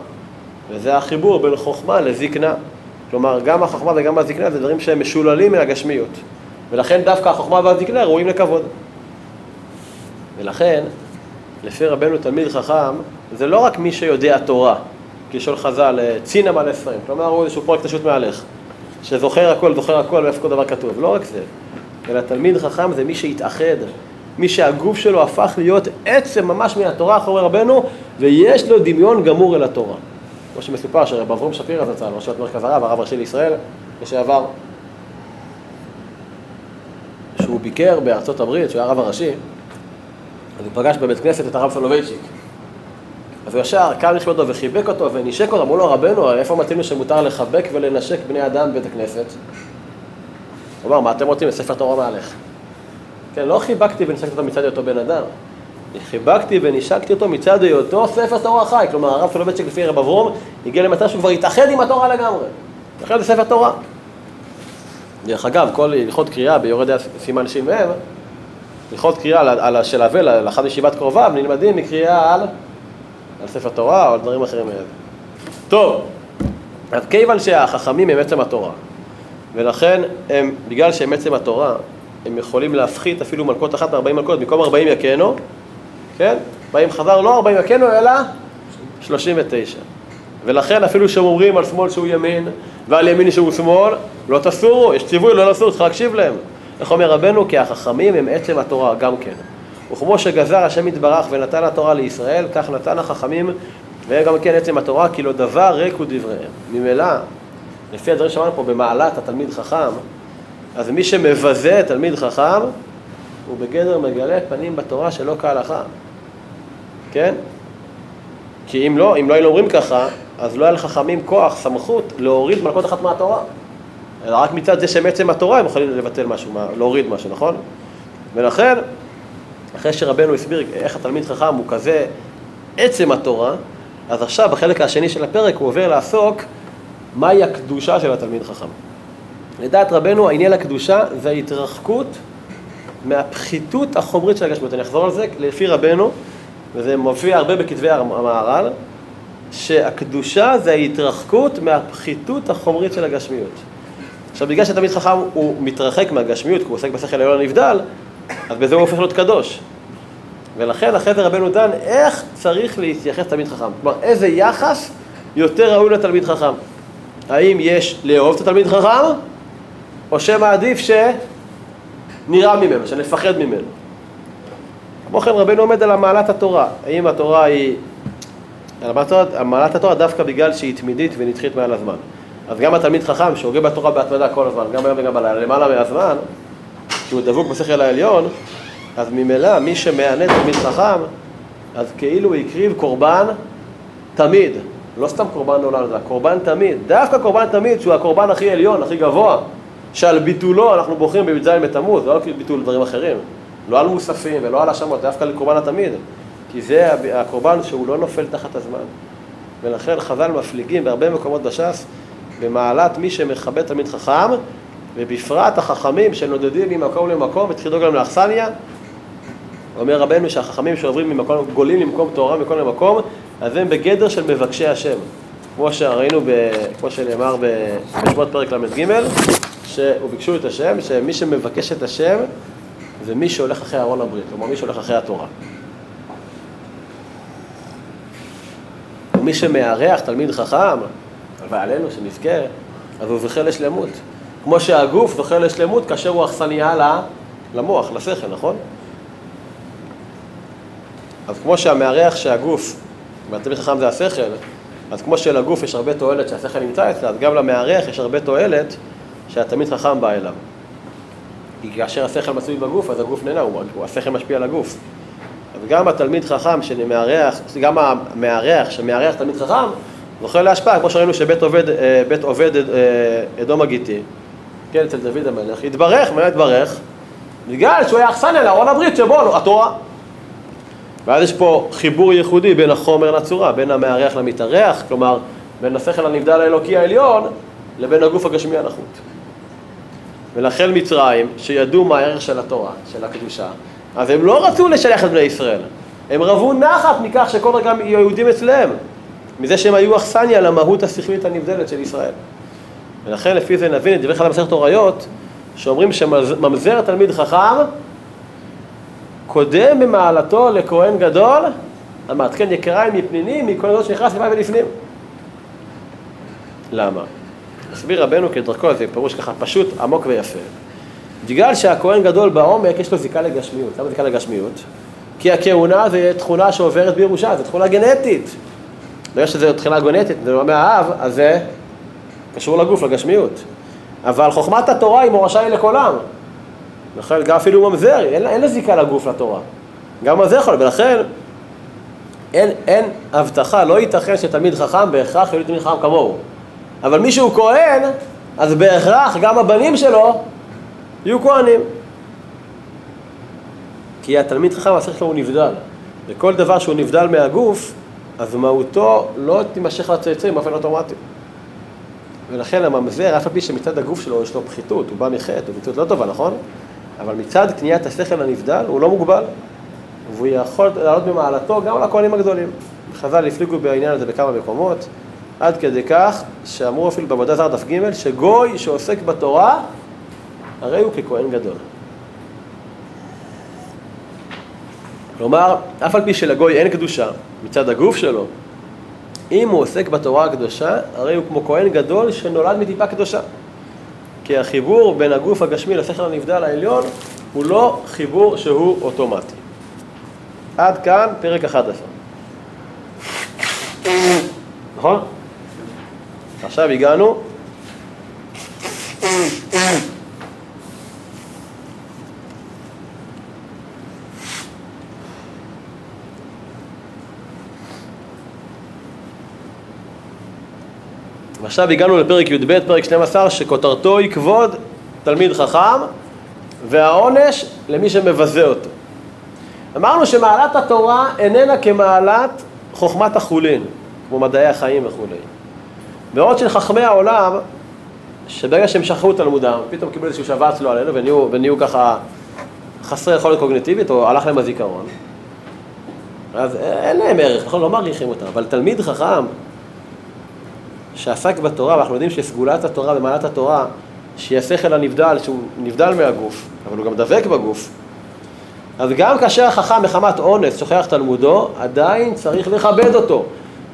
[0.70, 2.54] וזה החיבור בין חוכמה לזקנה.
[3.12, 6.10] כלומר, גם החוכמה וגם הזקנה זה דברים שהם משוללים מהגשמיות.
[6.70, 8.64] ולכן דווקא החוכמה והזקנה ראויים לכבוד.
[10.38, 10.84] ולכן,
[11.64, 12.96] לפי רבנו תלמיד חכם,
[13.38, 14.76] זה לא רק מי שיודע תורה,
[15.36, 18.44] כלשון חז"ל, צינא מלא ספרים, כלומר הוא איזשהו פרויקט פשוט מהלך,
[19.04, 21.42] שזוכר הכל, זוכר הכל, ואיפה כל דבר כתוב, לא רק זה,
[22.10, 23.76] אלא תלמיד חכם זה מי שהתאחד,
[24.38, 27.84] מי שהגוף שלו הפך להיות עצם ממש מהתורה אחרי רבנו,
[28.20, 29.96] ויש לו דמיון גמור אל התורה.
[30.54, 33.54] כמו שמסופר שרב אברום שפירא זצ"ל, ראש מרכז הרב, הרב הראשי לישראל,
[34.02, 34.46] לשעבר,
[37.42, 39.30] שהוא ביקר בארצות הברית, שהוא היה הרב הראשי,
[40.60, 42.35] אז הוא פגש בבית כנסת את הרב סולובייצ'יק.
[43.48, 47.22] אז הוא ישר קם לכבודו וחיבק אותו ונשק אותו, אמרו לו רבנו, איפה מתאים שמותר
[47.22, 49.26] לחבק ולנשק בני אדם בבית הכנסת?
[50.84, 51.52] הוא אמר, מה אתם רוצים?
[51.52, 52.34] ספר תורה מהלך.
[53.36, 55.22] כן, לא חיבקתי ונשקתי אותו מצד היותו בן אדם.
[56.10, 58.86] חיבקתי ונשקתי אותו מצד היותו ספר תורה חי.
[58.92, 62.46] כלומר, הרב סולובייצ'יק לפי רב אברום הגיע למצב שהוא כבר התאחד עם התורה לגמרי.
[63.04, 63.72] לכן זה ספר תורה.
[65.26, 67.68] דרך אגב, כל הלכות קריאה ביורד סימן ש"מ,
[68.92, 72.42] הלכות קריאה על, של אבל, לאחד ישיבת קרוביו, נלמדים מקריאה על,
[73.42, 74.80] על ספר תורה או על דברים אחרים מאלה.
[75.70, 76.02] טוב,
[76.92, 78.72] אז כיוון שהחכמים הם עצם התורה,
[79.56, 81.76] ולכן הם, בגלל שהם עצם התורה,
[82.26, 85.36] הם יכולים להפחית אפילו מלכות אחת מ-40 מלכות, במקום 40 יכנו,
[86.18, 86.36] כן?
[86.72, 88.12] באים חזר לא 40 יכנו, אלא
[89.02, 89.78] 39.
[90.46, 92.48] ולכן אפילו שהם אומרים על שמאל שהוא ימין
[92.88, 93.94] ועל ימין שהוא שמאל,
[94.30, 96.34] לא תסורו, יש ציווי לא לסור, צריך להקשיב להם.
[96.80, 97.48] איך אומר רבנו?
[97.48, 99.34] כי החכמים הם עצם התורה גם כן.
[99.92, 103.50] וכמו שגזר השם יתברך ונתן התורה לישראל, כך נתן החכמים
[104.08, 106.52] והם גם כן עצם התורה, כי לא דבר ריק הוא דבריהם.
[106.72, 107.06] ממילא,
[107.94, 109.90] לפי הדברים שאמרנו פה במעלת התלמיד חכם,
[110.76, 112.62] אז מי שמבזה תלמיד חכם,
[113.48, 115.82] הוא בגדר מגלה פנים בתורה שלא כהלכה.
[117.12, 117.36] כן?
[118.68, 120.08] כי אם לא, אם לא היינו אומרים ככה,
[120.40, 123.40] אז לא היה לחכמים כוח, סמכות, להוריד מלכות אחת מהתורה.
[124.26, 127.56] אלא רק מצד זה שהם עצם התורה הם יכולים לבטל משהו, להוריד משהו, נכון?
[128.34, 128.78] ולכן,
[129.76, 132.06] אחרי שרבנו הסביר איך התלמיד חכם הוא כזה
[132.78, 133.56] עצם התורה,
[134.10, 136.42] אז עכשיו בחלק השני של הפרק הוא עובר לעסוק
[137.16, 138.66] מהי הקדושה של התלמיד חכם.
[139.60, 142.08] לדעת רבנו העניין הקדושה זה ההתרחקות
[143.06, 144.74] מהפחיתות החומרית של הגשמיות.
[144.74, 146.12] אני אחזור על זה, לפי רבנו,
[146.76, 148.70] וזה מופיע הרבה בכתבי המהר"ל,
[149.52, 153.52] שהקדושה זה ההתרחקות מהפחיתות החומרית של הגשמיות.
[154.32, 157.80] עכשיו, בגלל שתלמיד חכם הוא מתרחק מהגשמיות, כי הוא עוסק בשכל העליון הנבדל,
[158.50, 159.60] אז בזה הוא הופך להיות קדוש.
[160.58, 163.66] ולכן אחרי זה רבנו דן איך צריך להתייחס תלמיד חכם.
[163.82, 164.92] כלומר, איזה יחס
[165.36, 166.54] יותר ראוי לתלמיד חכם.
[167.30, 169.14] האם יש לאהוב את התלמיד חכם,
[170.12, 173.68] או שמעדיף שנראה ממנו, שנפחד ממנו.
[175.10, 176.68] כמו כן רבנו עומד על המעלת התורה.
[176.86, 177.76] האם התורה היא...
[178.82, 181.96] על מעלת התורה דווקא בגלל שהיא תמידית ונדחית מעל הזמן.
[182.50, 186.16] אז גם התלמיד חכם שהוגה בתורה בהתמדה כל הזמן, גם היום וגם בלילה, למעלה מהזמן,
[187.10, 188.28] שהוא דבוק בשכל העליון,
[188.98, 191.02] אז ממילא מי שמענה תלמיד חכם,
[191.76, 193.26] אז כאילו הוא הקריב קורבן
[194.16, 194.52] תמיד.
[194.98, 196.78] לא סתם קורבן לעולם, זה קורבן תמיד.
[196.88, 199.38] דווקא קורבן תמיד, שהוא הקורבן הכי עליון, הכי גבוה,
[199.94, 203.18] שעל ביטולו אנחנו בוחרים בי"ז בתמוז, לא על ביטול דברים אחרים.
[203.70, 205.92] לא על מוספים ולא על האשמות, דווקא לקורבן התמיד.
[206.52, 208.80] כי זה הקורבן שהוא לא נופל תחת הזמן.
[209.62, 211.86] ולכן חז"ל מפליגים בהרבה מקומות בש"ס
[212.42, 214.32] במעלת מי שמכבד תלמיד חכם,
[214.96, 218.48] ובפרט החכמים שנודדים ממקום למקום וצריך לדאוג להם לאכסניה.
[219.80, 223.02] אומר רבנו שהחכמים שעוברים ממקום, גולים למקום תורה ממקום למקום,
[223.42, 224.98] אז הם בגדר של מבקשי השם.
[225.56, 228.88] כמו שראינו, ב, כמו שנאמר בשמות פרק ל"ג,
[229.66, 232.18] שביקשו את השם, שמי שמבקש את השם
[233.06, 235.26] זה מי שהולך אחרי ארון הברית, כלומר מי שהולך אחרי התורה.
[239.20, 240.78] ומי שמארח תלמיד חכם,
[241.50, 242.40] ועלינו שנזכה,
[243.00, 243.90] אז הוא זוכה לשלמות.
[244.46, 247.02] כמו שהגוף זוכה לשלמות כאשר הוא אכסניה
[247.56, 248.56] למוח, לשכל, נכון?
[251.28, 252.76] אז כמו שהמארח שהגוף,
[253.30, 254.22] והתלמיד חכם זה השכל,
[254.92, 258.76] אז כמו שלגוף יש הרבה תועלת שהשכל נמצא אצלה, אז גם למארח יש הרבה תועלת
[259.30, 260.34] שהתלמיד חכם בא אליו.
[261.62, 264.78] כי כאשר השכל מצוי בגוף, אז הגוף נהנה, הוא, השכל משפיע על הגוף.
[265.56, 269.70] אז גם התלמיד חכם שמארח, גם המארח שמארח תלמיד חכם,
[270.22, 272.64] זוכה להשפעה, כמו שראינו שבית עובד, אה, עובד אה,
[273.42, 274.00] אדום הגיטי,
[274.76, 276.80] כן, אצל דוד המלך, התברך, מה התברך?
[277.50, 279.72] בגלל שהוא היה אכסניה לארון הברית שבו התורה.
[281.06, 285.18] ואז יש פה חיבור ייחודי בין החומר לצורה, בין המארח למתארח, כלומר,
[285.62, 287.24] בין השכל הנבדל האלוקי העליון
[287.80, 289.00] לבין הגוף הגשמי הנחות.
[290.34, 293.48] ולכן מצרים, שידעו מה הערך של התורה, של הקדושה,
[293.96, 295.62] אז הם לא רצו לשלח את בני ישראל.
[296.10, 298.70] הם רבו נחת מכך שכל רגע יהודים אצלם,
[299.40, 302.12] מזה שהם היו אכסניה למהות השכלית הנבדלת של ישראל.
[303.06, 305.08] ולכן לפי זה נבין את דברי חז"ל במסכת הוריות,
[305.56, 307.66] שאומרים שממזר תלמיד חכם
[309.28, 311.44] קודם במעלתו לכהן גדול,
[312.12, 314.66] אמרת, כן, יקריים מפנינים, מכהן גדול שנכנס לפני ולפנים.
[316.72, 317.04] למה?
[317.74, 320.40] הסביר רבנו כדרכו, זה פירוש ככה פשוט, עמוק ויפה.
[321.26, 323.70] בגלל שהכהן גדול בעומק יש לו זיקה לגשמיות.
[323.80, 324.64] למה זיקה לגשמיות?
[325.20, 328.36] כי הכהונה זה תכונה שעוברת בירושה, זו תכונה גנטית.
[329.14, 331.40] בגלל שזו תכונה גנטית, זה לא מהאב, אז זה
[332.36, 333.44] קשור לגוף, לגשמיות.
[334.04, 335.94] אבל חוכמת התורה היא מורשה היא לכולם.
[336.98, 339.40] לכן גם אפילו ממזר, אין, אין לה זיקה לגוף לתורה.
[340.04, 341.02] גם ממזר יכול, ולכן
[342.34, 346.18] אין, אין הבטחה, לא ייתכן שתלמיד חכם בהכרח יהיה תלמיד חכם כמוהו.
[346.84, 347.84] אבל מי שהוא כהן,
[348.38, 350.22] אז בהכרח גם הבנים שלו
[351.06, 351.60] יהיו כהנים.
[354.04, 355.52] כי התלמיד חכם, השכל שלו הוא נבדל.
[356.08, 357.74] וכל דבר שהוא נבדל מהגוף,
[358.20, 360.96] אז מהותו לא תימשך לצאצאים באופן אוטומטי.
[362.32, 365.56] ולכן הממזר, אף על פי שמצד הגוף שלו יש לו פחיתות, הוא בא מחטא, הוא
[365.60, 366.34] מציאות לא טובה, נכון?
[367.00, 369.24] אבל מצד קניית השכל הנבדל הוא לא מוגבל,
[370.16, 372.52] והוא יכול לעלות במעלתו גם לכהנים הגדולים.
[372.96, 374.88] חז"ל הפליגו בעניין הזה בכמה מקומות,
[375.40, 379.60] עד כדי כך שאמרו אפילו בעבודה זר דף ג' שגוי שעוסק בתורה,
[380.62, 381.58] הרי הוא ככהן גדול.
[385.18, 387.08] כלומר, אף על פי שלגוי אין קדושה
[387.44, 388.26] מצד הגוף שלו,
[389.32, 393.20] אם הוא עוסק בתורה הקדושה, הרי הוא כמו כהן גדול שנולד מטיפה קדושה.
[394.24, 396.84] כי החיבור בין הגוף הגשמי לשכל הנבדל העליון
[397.34, 399.36] הוא לא חיבור שהוא אוטומטי.
[400.58, 401.88] עד כאן פרק 11.
[404.78, 405.00] נכון?
[406.44, 407.22] עכשיו הגענו
[421.56, 424.56] ועכשיו הגענו לפרק י"ב, פרק 12, שכותרתו היא כבוד
[425.04, 425.82] תלמיד חכם
[426.68, 428.70] והעונש למי שמבזה אותו.
[429.76, 433.64] אמרנו שמעלת התורה איננה כמעלת חוכמת החולין,
[434.10, 435.18] כמו מדעי החיים וכולי.
[436.14, 437.34] בעוד של חכמי העולם,
[438.28, 441.98] שברגע שהם שכחו תלמודם, פתאום קיבלו איזשהו שבץ לא עלינו ונהיו, ונהיו ככה
[442.84, 444.86] חסרי יכולת קוגניטיבית, או הלך להם הזיכרון,
[446.36, 447.62] אז אין להם ערך, נכון?
[447.62, 449.26] לא מעריכים אותם, אבל תלמיד חכם
[450.96, 453.66] שעסק בתורה, ואנחנו יודעים שסגולת התורה ומעלת התורה,
[454.18, 457.70] שהיא השכל הנבדל, שהוא נבדל מהגוף, אבל הוא גם דבק בגוף.
[458.80, 463.26] אז גם כאשר החכם מחמת אונס שוכח תלמודו, עדיין צריך לכבד אותו.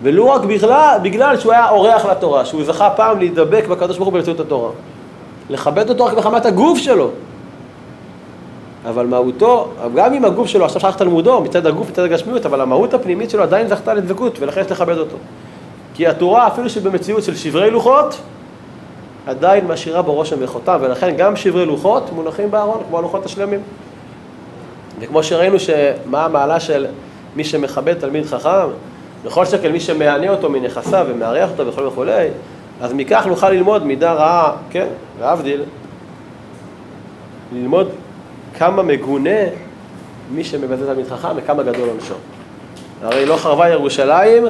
[0.03, 4.13] ולו רק בגלל, בגלל שהוא היה אורח לתורה, שהוא זכה פעם להידבק בקדוש ברוך הוא
[4.13, 4.69] באמצעות התורה.
[5.49, 7.09] לכבד אותו רק מחמת הגוף שלו.
[8.89, 12.93] אבל מהותו, גם אם הגוף שלו עכשיו שכח תלמודו, מצד הגוף, מצד הגשמיות, אבל המהות
[12.93, 15.15] הפנימית שלו עדיין זכתה לדבקות, ולכן יש לכבד אותו.
[15.93, 18.21] כי התורה, אפילו שבמציאות של שברי לוחות,
[19.27, 23.59] עדיין משאירה בו רושם וחותם, ולכן גם שברי לוחות מונחים בארון, כמו הלוחות השלמים.
[24.99, 26.87] וכמו שראינו שמה המעלה של
[27.35, 28.67] מי שמכבד תלמיד חכם,
[29.25, 32.27] בכל שקל מי שמענה אותו מנכסיו ומארח אותו וכו' וכולי,
[32.81, 34.87] אז מכך נוכל ללמוד מידה רעה, כן,
[35.19, 35.63] להבדיל,
[37.53, 37.89] ללמוד
[38.57, 39.39] כמה מגונה
[40.31, 42.13] מי שמבזה תלמיד חכם וכמה גדול עונשו.
[43.03, 44.43] הרי לא חרבה ירושלים,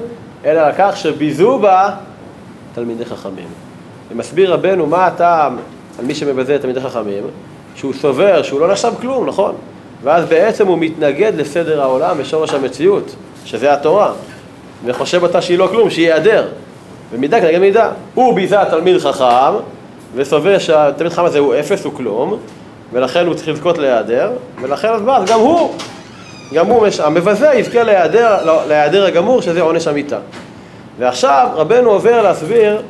[0.45, 1.89] אלא על כך שביזו בה
[2.73, 3.47] תלמידי חכמים.
[4.11, 5.57] ומסביר רבנו מה הטעם
[5.99, 7.23] על מי שמבזה את תלמידי חכמים,
[7.75, 9.55] שהוא סובר שהוא לא נחשב כלום, נכון?
[10.03, 14.11] ואז בעצם הוא מתנגד לסדר העולם ושורש המציאות, שזה התורה,
[14.85, 16.47] וחושב אותה שהיא לא כלום, שהיא היעדר.
[17.11, 17.89] ומידה כנגד מידה.
[18.13, 19.53] הוא ביזה תלמיד חכם,
[20.15, 22.37] וסובר שהתלמיד חכם הזה הוא אפס, הוא כלום,
[22.93, 25.73] ולכן הוא צריך לזכות להיעדר, ולכן אז מה, אז גם הוא
[26.59, 28.37] הוא, המבזה יזכה להיעדר,
[28.67, 30.17] להיעדר הגמור, שזה עונש המיתה.
[30.99, 32.81] ועכשיו רבנו עובר להסביר,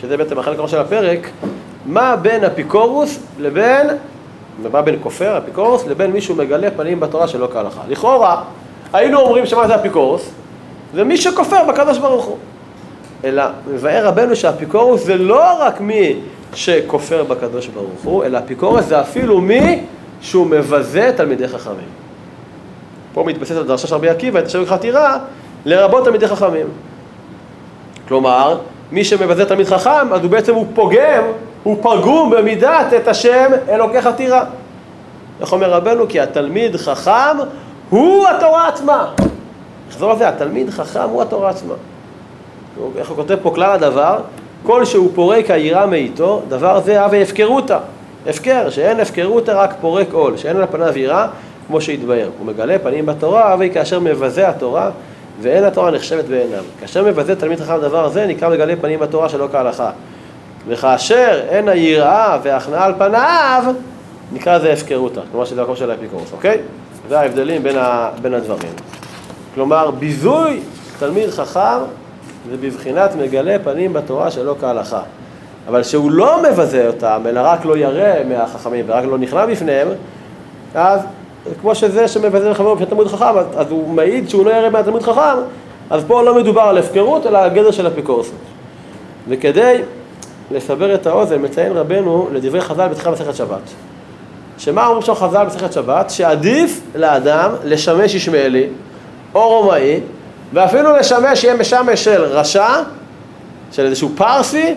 [0.00, 1.30] שזה בעצם החלק הראשון של הפרק,
[1.86, 3.86] מה בין אפיקורוס לבין,
[4.62, 7.80] ומה בין כופר, אפיקורוס, לבין מישהו מגלה פנים בתורה שלא כהלכה.
[7.88, 8.42] לכאורה,
[8.92, 10.30] היינו אומרים שמה זה אפיקורוס?
[10.94, 12.36] זה מי שכופר בקדוש ברוך הוא.
[13.24, 16.16] אלא מבאר רבנו שהאפיקורוס זה לא רק מי
[16.54, 19.84] שכופר בקדוש ברוך הוא, אלא אפיקורוס זה אפילו מי
[20.20, 21.97] שהוא מבזה תלמידי חכמים.
[23.12, 25.18] פה מתבססת הדרשה של רבי עקיבא, את השם חתירה,
[25.64, 26.66] לרבות תלמידי חכמים.
[28.08, 28.58] כלומר,
[28.92, 31.22] מי שמבזה תלמיד חכם, אז הוא בעצם הוא פוגם,
[31.62, 34.44] הוא פגום במידת את השם אלוקי חתירה.
[35.40, 36.08] איך אומר רבנו?
[36.08, 37.36] כי התלמיד חכם
[37.90, 39.10] הוא התורה עצמה.
[39.88, 41.74] נחזור לזה, התלמיד חכם הוא התורה עצמה.
[42.96, 44.18] איך הוא כותב פה כלל הדבר?
[44.62, 47.78] כל שהוא פורק העירה מאיתו, דבר זה הווה הפקרותא.
[48.26, 51.28] הפקר, שאין הפקרותא רק פורק עול, שאין על פניו עירה,
[51.68, 52.30] כמו שהתבהר.
[52.38, 54.90] הוא מגלה פנים בתורה, הווה כאשר מבזה התורה,
[55.40, 56.64] ואין התורה נחשבת בעיניו.
[56.80, 59.90] כאשר מבזה תלמיד חכם דבר זה, נקרא מגלה פנים בתורה שלא כהלכה.
[60.68, 63.74] וכאשר אין היראה והכנעה על פניו,
[64.32, 66.58] נקרא זה הפקרותא, כלומר שזה המקום של האפיקורוס, אוקיי?
[67.08, 68.72] זה ההבדלים בין, ה, בין הדברים.
[69.54, 70.60] כלומר, ביזוי
[70.98, 71.78] תלמיד חכם
[72.50, 75.00] זה בבחינת מגלה פנים בתורה שלא כהלכה.
[75.68, 79.88] אבל שהוא לא מבזה אותם, אלא רק לא ירא מהחכמים ורק לא נכנע בפניהם,
[80.74, 81.00] אז
[81.60, 85.02] כמו שזה שמבזה לחברו בפני תלמוד חכם, אז, אז הוא מעיד שהוא לא ירא מהתלמוד
[85.02, 85.38] חכם,
[85.90, 88.34] אז פה לא מדובר על הפקרות, אלא על גדר של אפיקורסות.
[89.28, 89.82] וכדי
[90.50, 93.60] לסבר את האוזן, מציין רבנו לדברי חז"ל בתחילת מסכת שבת.
[94.58, 96.10] שמה אומרים שם חז"ל במסכת שבת?
[96.10, 98.66] שעדיף לאדם לשמש ישמעאלי
[99.34, 100.00] או רומאי,
[100.52, 102.82] ואפילו לשמש, יהיה משמש של רשע,
[103.72, 104.74] של איזשהו פרסי,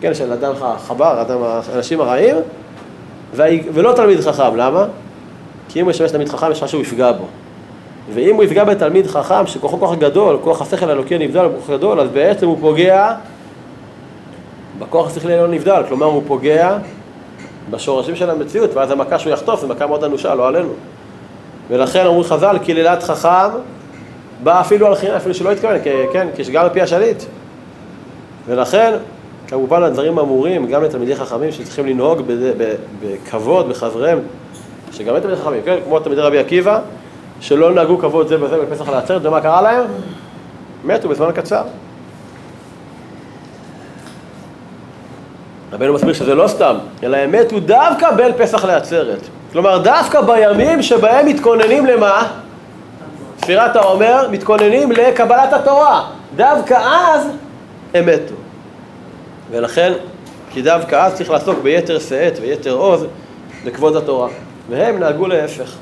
[0.00, 1.38] כן, של אדם חבר, אדם,
[1.74, 2.36] אנשים הרעים,
[3.74, 4.84] ולא תלמיד חכם, למה?
[5.68, 7.24] כי אם הוא ישמש תלמיד חכם, יש לך שהוא יפגע בו.
[8.14, 12.00] ואם הוא יפגע בתלמיד חכם, שכוחו כוח גדול, כוח השכל האלוקי הנבדל הוא כוח גדול,
[12.00, 13.14] אז בעצם הוא פוגע
[14.78, 16.78] בכוח השכלי העליון נבדל, כלומר הוא פוגע
[17.70, 20.72] בשורשים של המציאות, ואז המכה שהוא יחטוף זו מכה מאוד אנושה, לא עלינו.
[21.68, 23.48] ולכן אמרו חז"ל, קללת חכם
[24.42, 25.76] באה אפילו על חינם, אפילו שלא התכוון,
[26.12, 27.22] כן, כשגם על פי השליט.
[28.46, 28.92] ולכן,
[29.48, 32.22] כמובן הדברים אמורים גם לתלמידי חכמים שצריכים לנהוג
[33.02, 34.18] בכבוד בחבריהם,
[34.92, 36.80] שגם תלמידי חכמים, כן, כמו תלמידי רבי עקיבא,
[37.40, 39.84] שלא נהגו כבוד זה בזה בפסח לעצרת, ומה קרה להם?
[40.84, 41.62] מתו בזמן קצר.
[45.72, 49.20] רבנו מסביר שזה לא סתם, אלא הם מתו דווקא בין פסח לעצרת.
[49.52, 52.28] כלומר, דווקא בימים שבהם מתכוננים למה?
[53.40, 56.04] ספירת העומר, מתכוננים לקבלת התורה.
[56.36, 57.28] דווקא אז
[57.94, 58.34] הם מתו.
[59.50, 59.92] ולכן,
[60.50, 63.06] כי דווקא אז צריך לעסוק ביתר שאת ויתר עוז
[63.64, 64.28] לכבוד התורה.
[64.68, 65.76] והם נהגו להפך.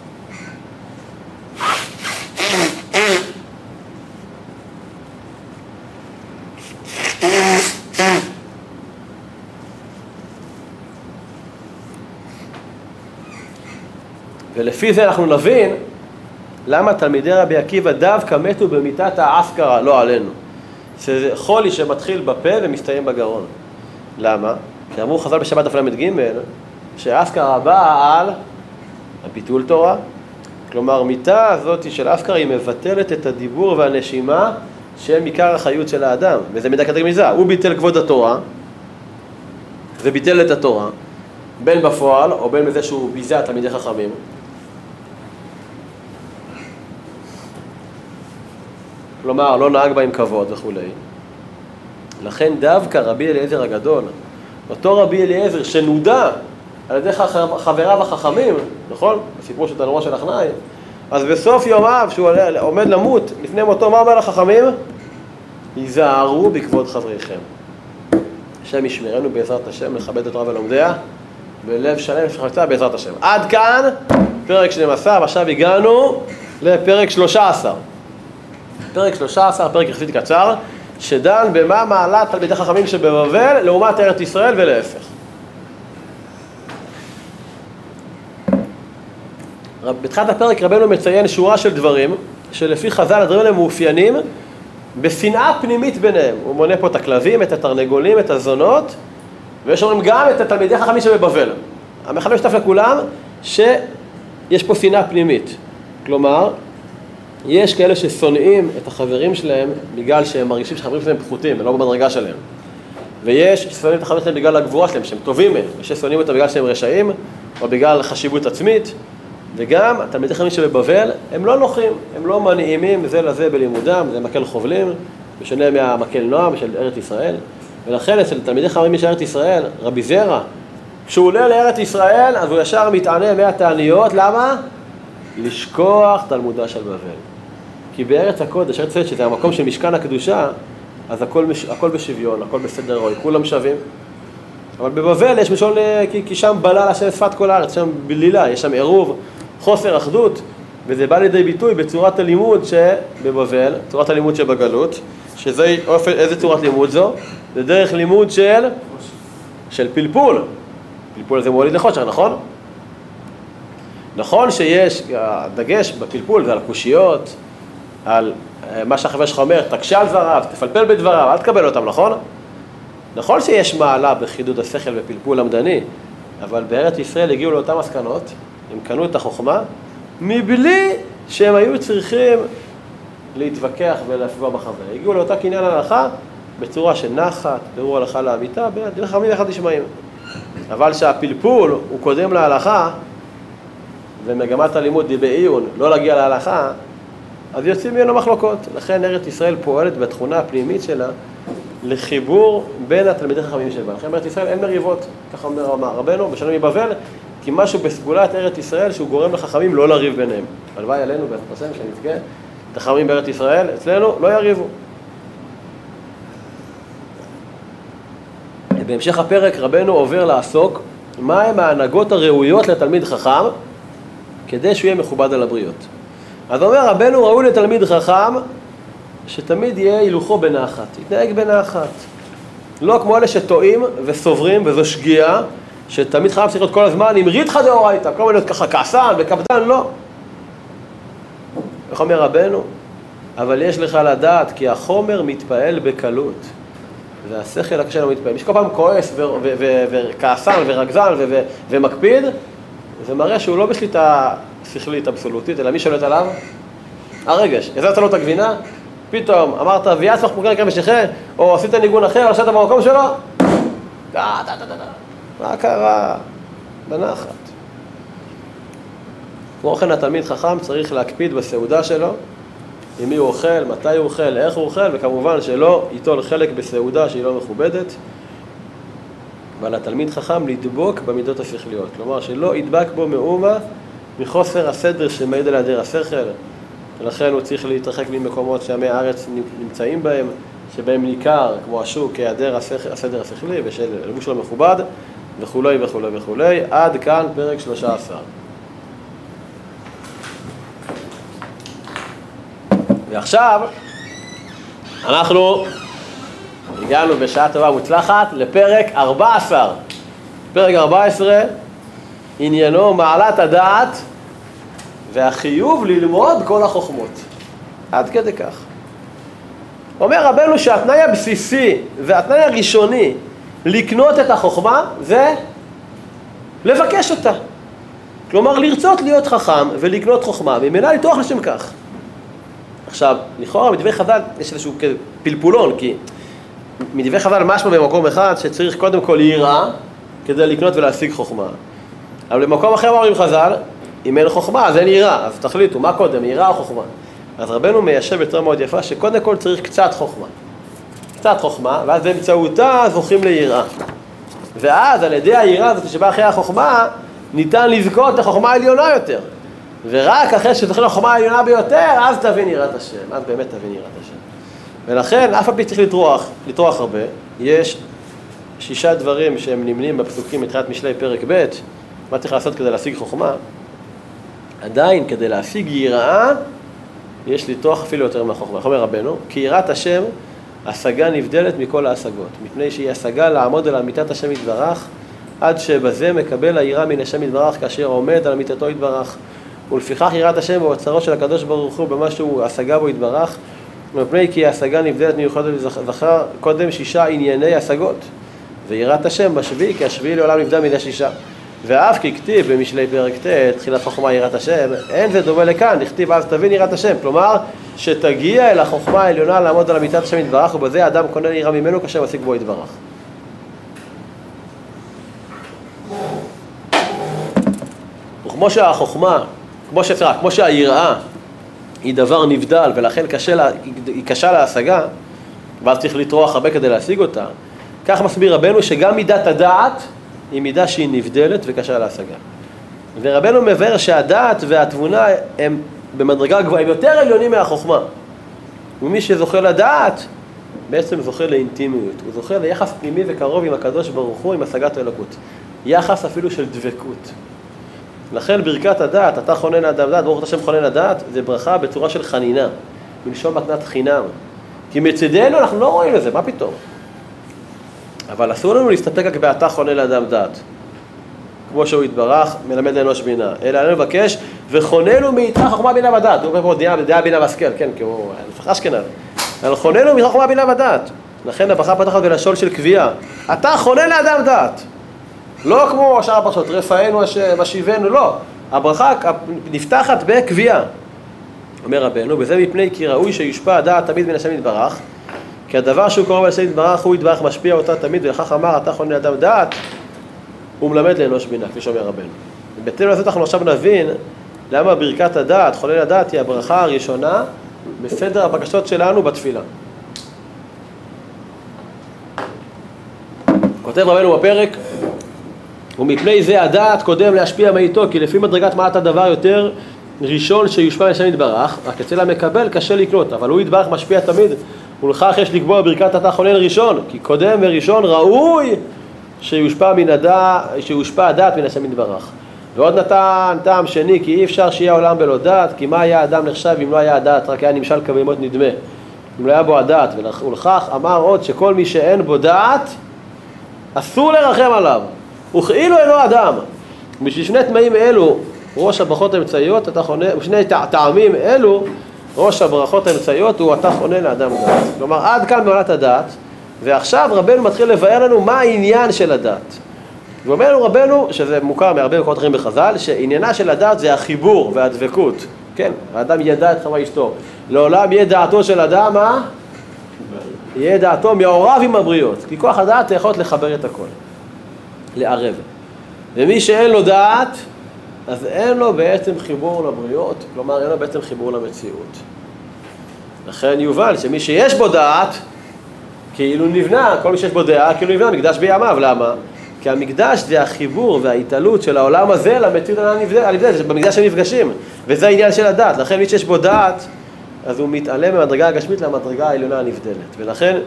[14.55, 15.77] ולפי זה אנחנו נבין
[16.67, 20.31] למה תלמידי רבי עקיבא דווקא מתו במיטת האסכרה, לא עלינו.
[21.01, 23.45] שזה חולי שמתחיל בפה ומסתיים בגרון.
[24.19, 24.55] למה?
[24.95, 26.11] כי אמרו חז"ל בשבת דף ל"ג
[26.97, 28.31] שאסכרה באה על
[29.27, 29.97] הביטול תורה.
[30.73, 34.53] כלומר, מיטה הזאת של אסכרה היא מבטלת את הדיבור והנשימה
[34.99, 37.29] שהם עיקר החיות של האדם, וזה מידה מזה.
[37.29, 38.39] הוא ביטל כבוד התורה
[40.03, 40.89] וביטל את התורה,
[41.65, 44.11] בין בפועל או בין בזה שהוא ביזה תלמידי חכמים.
[49.23, 50.89] כלומר לא נהג בהם כבוד וכולי.
[52.25, 54.05] לכן דווקא רבי אליעזר הגדול,
[54.71, 56.31] אותו רבי אליעזר שנודע
[56.89, 57.13] על ידי
[57.59, 58.55] חבריו החכמים,
[58.91, 59.21] נכון?
[59.41, 60.47] בסיפור של תנורו של אחנאי,
[61.11, 64.65] אז בסוף יומיו, שהוא עומד למות, לפני מותו, מה אומר לחכמים?
[65.77, 67.39] היזהרו בכבוד חבריכם.
[68.63, 70.93] השם ישמרנו בעזרת השם, לכבד את תורה ולומדיה,
[71.67, 73.13] בלב שלם וחפצה בעזרת השם.
[73.21, 73.91] עד כאן
[74.47, 76.23] פרק 12, ועכשיו הגענו
[76.63, 77.75] לפרק 13.
[78.95, 80.55] פרק 13, פרק יחסית קצר,
[81.01, 85.16] שדן במה מעלה תלמידי חכמים שבבבל לעומת ארץ ישראל ולהפך.
[89.93, 92.15] בתחילת הפרק רבנו מציין שורה של דברים,
[92.53, 94.15] שלפי חז"ל הדברים האלה מאופיינים
[95.01, 96.35] בשנאה פנימית ביניהם.
[96.45, 98.95] הוא מונה פה את הכלבים, את התרנגולים, את הזונות,
[99.67, 101.53] ויש אומרים גם את התלמידי חכמים שבבבל.
[102.07, 102.99] המכנה משותף לכולם,
[103.43, 105.57] שיש פה שנאה פנימית.
[106.07, 106.51] כלומר,
[107.47, 112.11] יש כאלה ששונאים את החברים שלהם בגלל שהם מרגישים שהחברים שלהם פחותים, הם לא במדרגה
[112.11, 112.37] שלהם.
[113.25, 115.65] ויש ששונאים את החברים שלהם בגלל הגבורה שלהם, שהם טובים מהם.
[115.81, 117.11] יש ששונאים אותם בגלל שהם רשעים,
[117.61, 118.93] או בגלל חשיבות עצמית.
[119.57, 124.45] וגם התלמידי חכמים שבבבל, הם לא נוחים, הם לא מנעימים זה לזה בלימודם, זה מקל
[124.45, 124.93] חובלים,
[125.41, 127.35] בשונה מהמקל נועם של ארץ ישראל.
[127.87, 130.41] ולכן אצל תלמידי חכמים של ארץ ישראל, רבי זרע,
[131.07, 134.57] כשהוא עולה לארץ ישראל, אז הוא ישר מתענה מהתעניות, למה?
[135.39, 137.17] לשכוח תלמודה של בבל.
[137.97, 140.49] כי בארץ הקודש, ארץ ישראל, שזה המקום של משכן הקדושה,
[141.09, 143.77] אז הכל, מש, הכל בשוויון, הכל בסדר רואי, כולם שווים.
[144.79, 148.51] אבל בבבל יש משול, אה, כי, כי שם בלל השם שפת כל הארץ, שם בלילה,
[148.51, 149.17] יש שם עירוב,
[149.61, 150.41] חוסר אחדות,
[150.87, 155.01] וזה בא לידי ביטוי בצורת הלימוד שבבבל, צורת הלימוד שבגלות,
[155.37, 157.13] שזה, אופן, איזה צורת לימוד זו?
[157.55, 158.65] זה דרך לימוד של,
[159.71, 160.43] של פלפול.
[161.15, 162.37] פלפול זה מוליד לחושך, נכון?
[164.17, 167.37] נכון שיש, הדגש בפלפול זה על קושיות,
[168.05, 168.33] על
[168.71, 172.13] אה, מה שהחבר שלך אומר, תקשה על דבריו, תפלפל בדבריו, אל תקבל אותם, נכון?
[173.17, 175.81] נכון שיש מעלה בחידוד השכל ופלפול למדני,
[176.43, 178.23] אבל בארץ ישראל הגיעו לאותן מסקנות,
[178.73, 179.63] הם קנו את החוכמה,
[180.21, 180.93] מבלי
[181.29, 182.39] שהם היו צריכים
[183.37, 184.85] להתווכח ולהפגוע בחבר.
[184.95, 186.09] הגיעו לאותה קניין הלכה
[186.61, 189.83] בצורה של נחת, בירור הלכה לאמיתה, דרך חכמים ואחד נשמעים.
[190.73, 192.91] אבל שהפלפול הוא קודם להלכה,
[194.25, 196.73] ומגמת הלימוד היא בעיון, לא להגיע להלכה,
[197.55, 198.59] אז יוצאים ממנו מחלוקות.
[198.77, 201.09] לכן ארץ ישראל פועלת בתכונה הפנימית שלה
[201.85, 203.93] לחיבור בין התלמידי חכמים שבה.
[203.93, 205.65] לכן בארץ ישראל אין מריבות, ככה אומר
[205.97, 206.93] רבנו, בשונה מבבל,
[207.47, 210.45] כי משהו בסגולת ארץ ישראל שהוא גורם לחכמים לא לריב ביניהם.
[210.77, 212.19] הלוואי עלינו, בעזרת השם, שנזכה,
[212.73, 214.67] את החכמים בארץ ישראל, אצלנו לא יריבו.
[218.87, 220.83] בהמשך הפרק רבנו עובר לעסוק
[221.19, 223.45] מהם ההנהגות הראויות לתלמיד חכם
[224.49, 225.87] כדי שהוא יהיה מכובד על הבריות.
[226.51, 228.35] אז אומר רבנו ראוי לתלמיד חכם
[229.27, 231.89] שתמיד יהיה הילוכו בנחת, יתנהג בנחת.
[232.83, 235.43] לא כמו אלה שטועים וסוברים, וזו שגיאה,
[235.89, 239.65] שתלמיד חכם צריך להיות כל הזמן עם ריתחא דאורייתא, כל הזמן להיות ככה כעסן וקפדן,
[239.65, 239.89] לא.
[241.91, 242.63] איך אומר רבנו?
[243.39, 246.47] אבל יש לך לדעת כי החומר מתפעל בקלות,
[247.29, 248.33] והשכל הקשה לא מתפעל.
[248.33, 249.15] מי שכל פעם כועס
[249.91, 251.15] וכעסן ורגזן
[251.71, 252.25] ומקפיד,
[253.07, 254.35] זה מראה שהוא לא בשליטה
[254.73, 256.27] שכלית אבסולוטית, אלא מי שולט עליו?
[257.27, 257.71] הרגש.
[257.77, 258.55] הזזת לו את הגבינה,
[259.11, 261.05] פתאום אמרת ויעצמך פוגע לקרב בשכם,
[261.39, 263.01] או עשית ניגון אחר, ישבת במקום שלו,
[265.41, 266.19] מה קרה?
[266.89, 267.29] בנחת.
[269.61, 272.15] כמו כן התלמיד חכם צריך להקפיד בסעודה שלו,
[273.01, 277.09] עם מי הוא אוכל, מתי הוא אוכל, איך הוא אוכל, וכמובן שלא ייטול חלק בסעודה
[277.09, 277.95] שהיא לא מכובדת.
[279.61, 283.59] ועל התלמיד חכם לדבוק במידות השכליות, כלומר שלא ידבק בו מאומה
[284.21, 286.25] מחוסר הסדר שמעיד על היעדר השכל,
[286.99, 289.27] ולכן הוא צריך להתרחק ממקומות שעמי הארץ
[289.61, 290.27] נמצאים בהם,
[290.77, 294.77] שבהם ניכר, כמו השוק, היעדר הסדר השכלי ושל לבוש לא מכובד,
[295.41, 296.61] וכולי וכולי וכולי.
[296.71, 298.19] עד כאן פרק 13.
[303.11, 303.61] ועכשיו
[305.05, 305.65] אנחנו
[306.83, 309.75] הגענו בשעה טובה ומוצלחת לפרק 14.
[310.53, 311.41] פרק 14
[312.39, 313.97] עניינו מעלת הדעת
[315.13, 317.21] והחיוב ללמוד כל החוכמות.
[317.93, 318.61] עד כדי כך.
[320.01, 323.15] אומר רבנו שהתנאי הבסיסי והתנאי הראשוני
[323.67, 325.35] לקנות את החוכמה זה
[326.65, 327.33] לבקש אותה.
[328.31, 331.73] כלומר, לרצות להיות חכם ולקנות חוכמה, ממילא לטרוח לשם כך.
[332.87, 334.73] עכשיו, לכאורה מדברי חז"ל יש איזשהו
[335.23, 335.95] פלפולון, כי
[336.95, 339.71] מדברי חז"ל משמע במקום אחד שצריך קודם כל יראה
[340.27, 341.47] כדי לקנות ולהשיג חוכמה.
[342.31, 343.53] אבל במקום אחר אומרים חז"ל,
[344.07, 346.83] אם אין חוכמה אז אין יראה, אז תחליטו, מה קודם, יראה או חוכמה?
[347.39, 350.27] אז רבנו מיישב בצורה מאוד יפה שקודם כל צריך קצת חוכמה.
[351.17, 353.63] קצת חוכמה, ואז באמצעותה זוכים ליראה.
[354.57, 356.89] ואז על ידי היראה הזאת שבאה אחרי החוכמה,
[357.35, 359.21] ניתן לזכות לחוכמה העליונה יותר.
[359.91, 364.17] ורק אחרי שזוכים לחוכמה העליונה ביותר, אז תבין יראת השם, אז באמת תבין יראת השם.
[364.87, 366.99] ולכן אף על פי צריך לטרוח, לטרוח הרבה.
[367.41, 367.79] יש
[368.59, 371.47] שישה דברים שהם נמנים בפסוקים מתחילת משלי פרק ב',
[372.11, 373.33] מה צריך לעשות כדי להשיג חוכמה.
[374.63, 376.33] עדיין, כדי להשיג יראה,
[377.27, 378.59] יש לטרוח אפילו יותר מהחוכמה.
[378.59, 379.17] איך אומר רבנו?
[379.29, 380.03] כי יראת השם,
[380.67, 384.87] השגה נבדלת מכל ההשגות, מפני שהיא השגה לעמוד על אמיתת השם יתברך,
[385.41, 389.17] עד שבזה מקבל היראה מן השם יתברך כאשר עומד על אמיתתו יתברך.
[389.73, 393.37] ולפיכך יראת השם באוצרו של הקדוש ברוך הוא במה שהוא השגה בו יתברך,
[393.95, 397.97] מפני כי ההשגה נבדלת מיוחדת וזכר קודם שישה ענייני השגות,
[398.69, 401.11] ויראת השם בשביעי כי השביעי לעולם נבדל מידי שישה.
[401.65, 406.13] ואף כי כתיב במשלי פרק ט', תחילת חוכמה יראת השם, אין זה דומה לכאן, נכתיב
[406.13, 407.37] אז תבין יראת השם, כלומר,
[407.77, 412.05] שתגיע אל החוכמה העליונה לעמוד על אמיתת השם יתברך, ובזה אדם קונה יראה ממנו כאשר
[412.05, 412.69] משיג בו יתברך.
[418.27, 419.25] וכמו שהחוכמה,
[419.71, 420.95] כמו שצריך, כמו שהיראה
[421.83, 423.49] היא דבר נבדל ולכן קשה לה,
[423.87, 424.83] היא קשה להשגה,
[425.65, 427.25] ואז צריך לטרוח הרבה כדי להשיג אותה,
[427.87, 429.83] כך מסביר רבנו שגם מידת הדעת
[430.33, 432.15] היא מידה שהיא נבדלת וקשה להשגה.
[433.01, 435.07] ורבנו מבאר שהדעת והתבונה
[435.39, 435.61] הם
[435.97, 437.81] במדרגה גבוהה, הם יותר עליונים מהחוכמה.
[438.83, 440.07] ומי שזוכה לדעת,
[440.71, 442.03] בעצם זוכה לאינטימיות.
[442.05, 445.17] הוא זוכה ליחס פנימי וקרוב עם הקדוש ברוך הוא, עם השגת האלוקות.
[445.67, 447.11] יחס אפילו של דבקות.
[448.13, 452.03] לכן ברכת הדעת, אתה חונן לאדם דעת, ברוך השם חונן לדעת, זה ברכה בצורה של
[452.03, 452.49] חנינה,
[453.07, 454.03] מלשון מתנת חינם.
[454.73, 456.55] כי מצדנו אנחנו לא רואים את זה, מה פתאום?
[458.13, 460.39] אבל אסור לנו להסתפק רק באתה חונן לאדם דעת.
[461.53, 463.33] כמו שהוא יתברך, מלמד לאנוש בינה.
[463.43, 464.19] אלא אני מבקש,
[464.51, 466.21] וחוננו מאיתך חוכמה בינה ודעת.
[466.21, 466.55] הוא אומר פה
[466.87, 468.13] דעה, בינה והשכל, כן, כי הוא
[468.47, 468.85] אשכנז.
[469.43, 470.91] אבל חוננו מאיתך חוכמה בינה ודעת.
[471.27, 472.91] לכן הברכה פתחת בלשון של קביעה.
[473.33, 474.63] אתה חונן לאדם דעת.
[475.45, 477.01] לא כמו שאר הפרשות, רפאנו
[477.39, 478.17] משיבנו, לא.
[478.53, 478.93] הברכה
[479.53, 480.63] נפתחת בקביעה.
[481.65, 484.79] אומר רבנו, וזה מפני כי ראוי שיושפע הדעת תמיד מן השם יתברך,
[485.49, 488.93] כי הדבר שהוא קורא לשם יתברך, הוא יתברך משפיע אותה תמיד, ולכך אמר, אתה חונן
[488.93, 489.55] לאדם דעת,
[490.61, 492.09] הוא מלמד לאנוש בינה, כפי שאומר רבנו.
[492.61, 493.89] ובתל לזה אנחנו עכשיו נבין
[494.51, 497.25] למה ברכת הדעת, חולל הדעת, היא הברכה הראשונה
[497.83, 499.41] בסדר הבקשות שלנו בתפילה.
[503.63, 504.57] כותב רבנו בפרק,
[505.79, 509.53] ומפני זה הדעת קודם להשפיע מאיתו, כי לפי מדרגת מעט הדבר יותר
[510.01, 514.31] ראשון שיושפע לשם יתברך, רק אצל המקבל קשה לקלוט, אבל הוא יתברך משפיע תמיד,
[514.83, 518.55] ולכך יש לקבוע ברכת אתה חולל ראשון, כי קודם וראשון ראוי
[519.21, 522.11] שיושפע מן הדעת, שיושפע הדעת מן השם יתברך.
[522.57, 526.27] ועוד נתן טעם שני, כי אי אפשר שיהיה העולם בלא דעת, כי מה היה אדם
[526.27, 528.49] נחשב אם לא היה הדעת, רק היה נמשל כבהמות נדמה.
[529.21, 529.91] אם לא היה בו הדעת,
[530.25, 532.71] ולכך אמר עוד שכל מי שאין בו דעת,
[533.75, 534.81] אסור לרחם עליו,
[535.35, 536.35] וכאילו אינו אדם.
[537.03, 538.17] בשביל שני תנאים אלו,
[538.57, 541.65] ראש הברכות האמצעיות, אתה חונה, בשני טעמים אלו,
[542.17, 544.65] ראש הברכות האמצעיות הוא אתה חונה לאדם דעת.
[544.79, 546.05] כלומר, עד כאן מעולת הדעת,
[546.63, 549.59] ועכשיו רבנו מתחיל לבאר לנו מה העניין של הדת.
[550.27, 555.27] ואומר לנו רבנו, שזה מוכר מהרבה מקומות אחרים בחז"ל, שעניינה של הדת זה החיבור והדבקות.
[555.57, 557.13] כן, האדם ידע את חווה אשתו.
[557.51, 559.23] לעולם יהיה דעתו של אדם, מה?
[560.57, 562.19] יהיה דעתו מעורב עם הבריות.
[562.29, 563.87] כי כוח הדעת יכול לחבר את הכל,
[564.97, 565.35] לערב.
[566.15, 567.39] ומי שאין לו דעת,
[568.09, 571.97] אז אין לו בעצם חיבור לבריות, כלומר אין לו בעצם חיבור למציאות.
[573.29, 575.15] לכן יובן שמי שיש בו דעת,
[576.15, 579.15] כאילו נבנה, כל מי שיש בו דעה, כאילו נבנה מקדש בימיו, למה?
[579.61, 584.53] כי המקדש זה החיבור וההתעלות של העולם הזה למציאות הנבדלת, במקדש הם נפגשים,
[584.87, 586.87] וזה העניין של הדת, לכן מי שיש בו דעת,
[587.47, 590.59] אז הוא מתעלם מהמדרגה הגשמית למדרגה העליונה הנבדלת, ולכן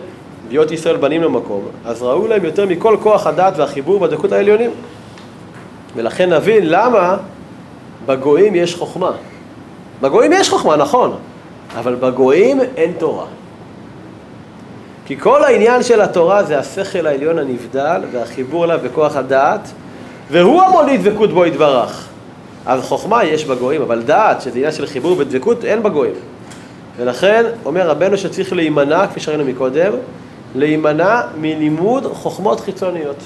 [0.48, 4.72] בהיות ישראל בנים למקום, אז ראו להם יותר מכל כוח הדת והחיבור בדקות העליונים,
[5.96, 7.18] ולכן נבין למה
[8.06, 9.12] בגויים יש חוכמה.
[10.02, 11.16] בגויים יש חוכמה, נכון,
[11.78, 13.26] אבל בגויים אין תורה.
[15.06, 19.72] כי כל העניין של התורה זה השכל העליון הנבדל והחיבור אליו בכוח הדעת,
[20.32, 22.08] והוא המוליד דבקות בו יתברך.
[22.66, 26.14] אז חוכמה יש בגויים, אבל דעת, שזה עניין של חיבור ודבקות, אין בגויים.
[26.98, 29.92] ולכן אומר רבנו שצריך להימנע, כפי שראינו מקודם,
[30.56, 33.24] להימנע מלימוד חוכמות חיצוניות.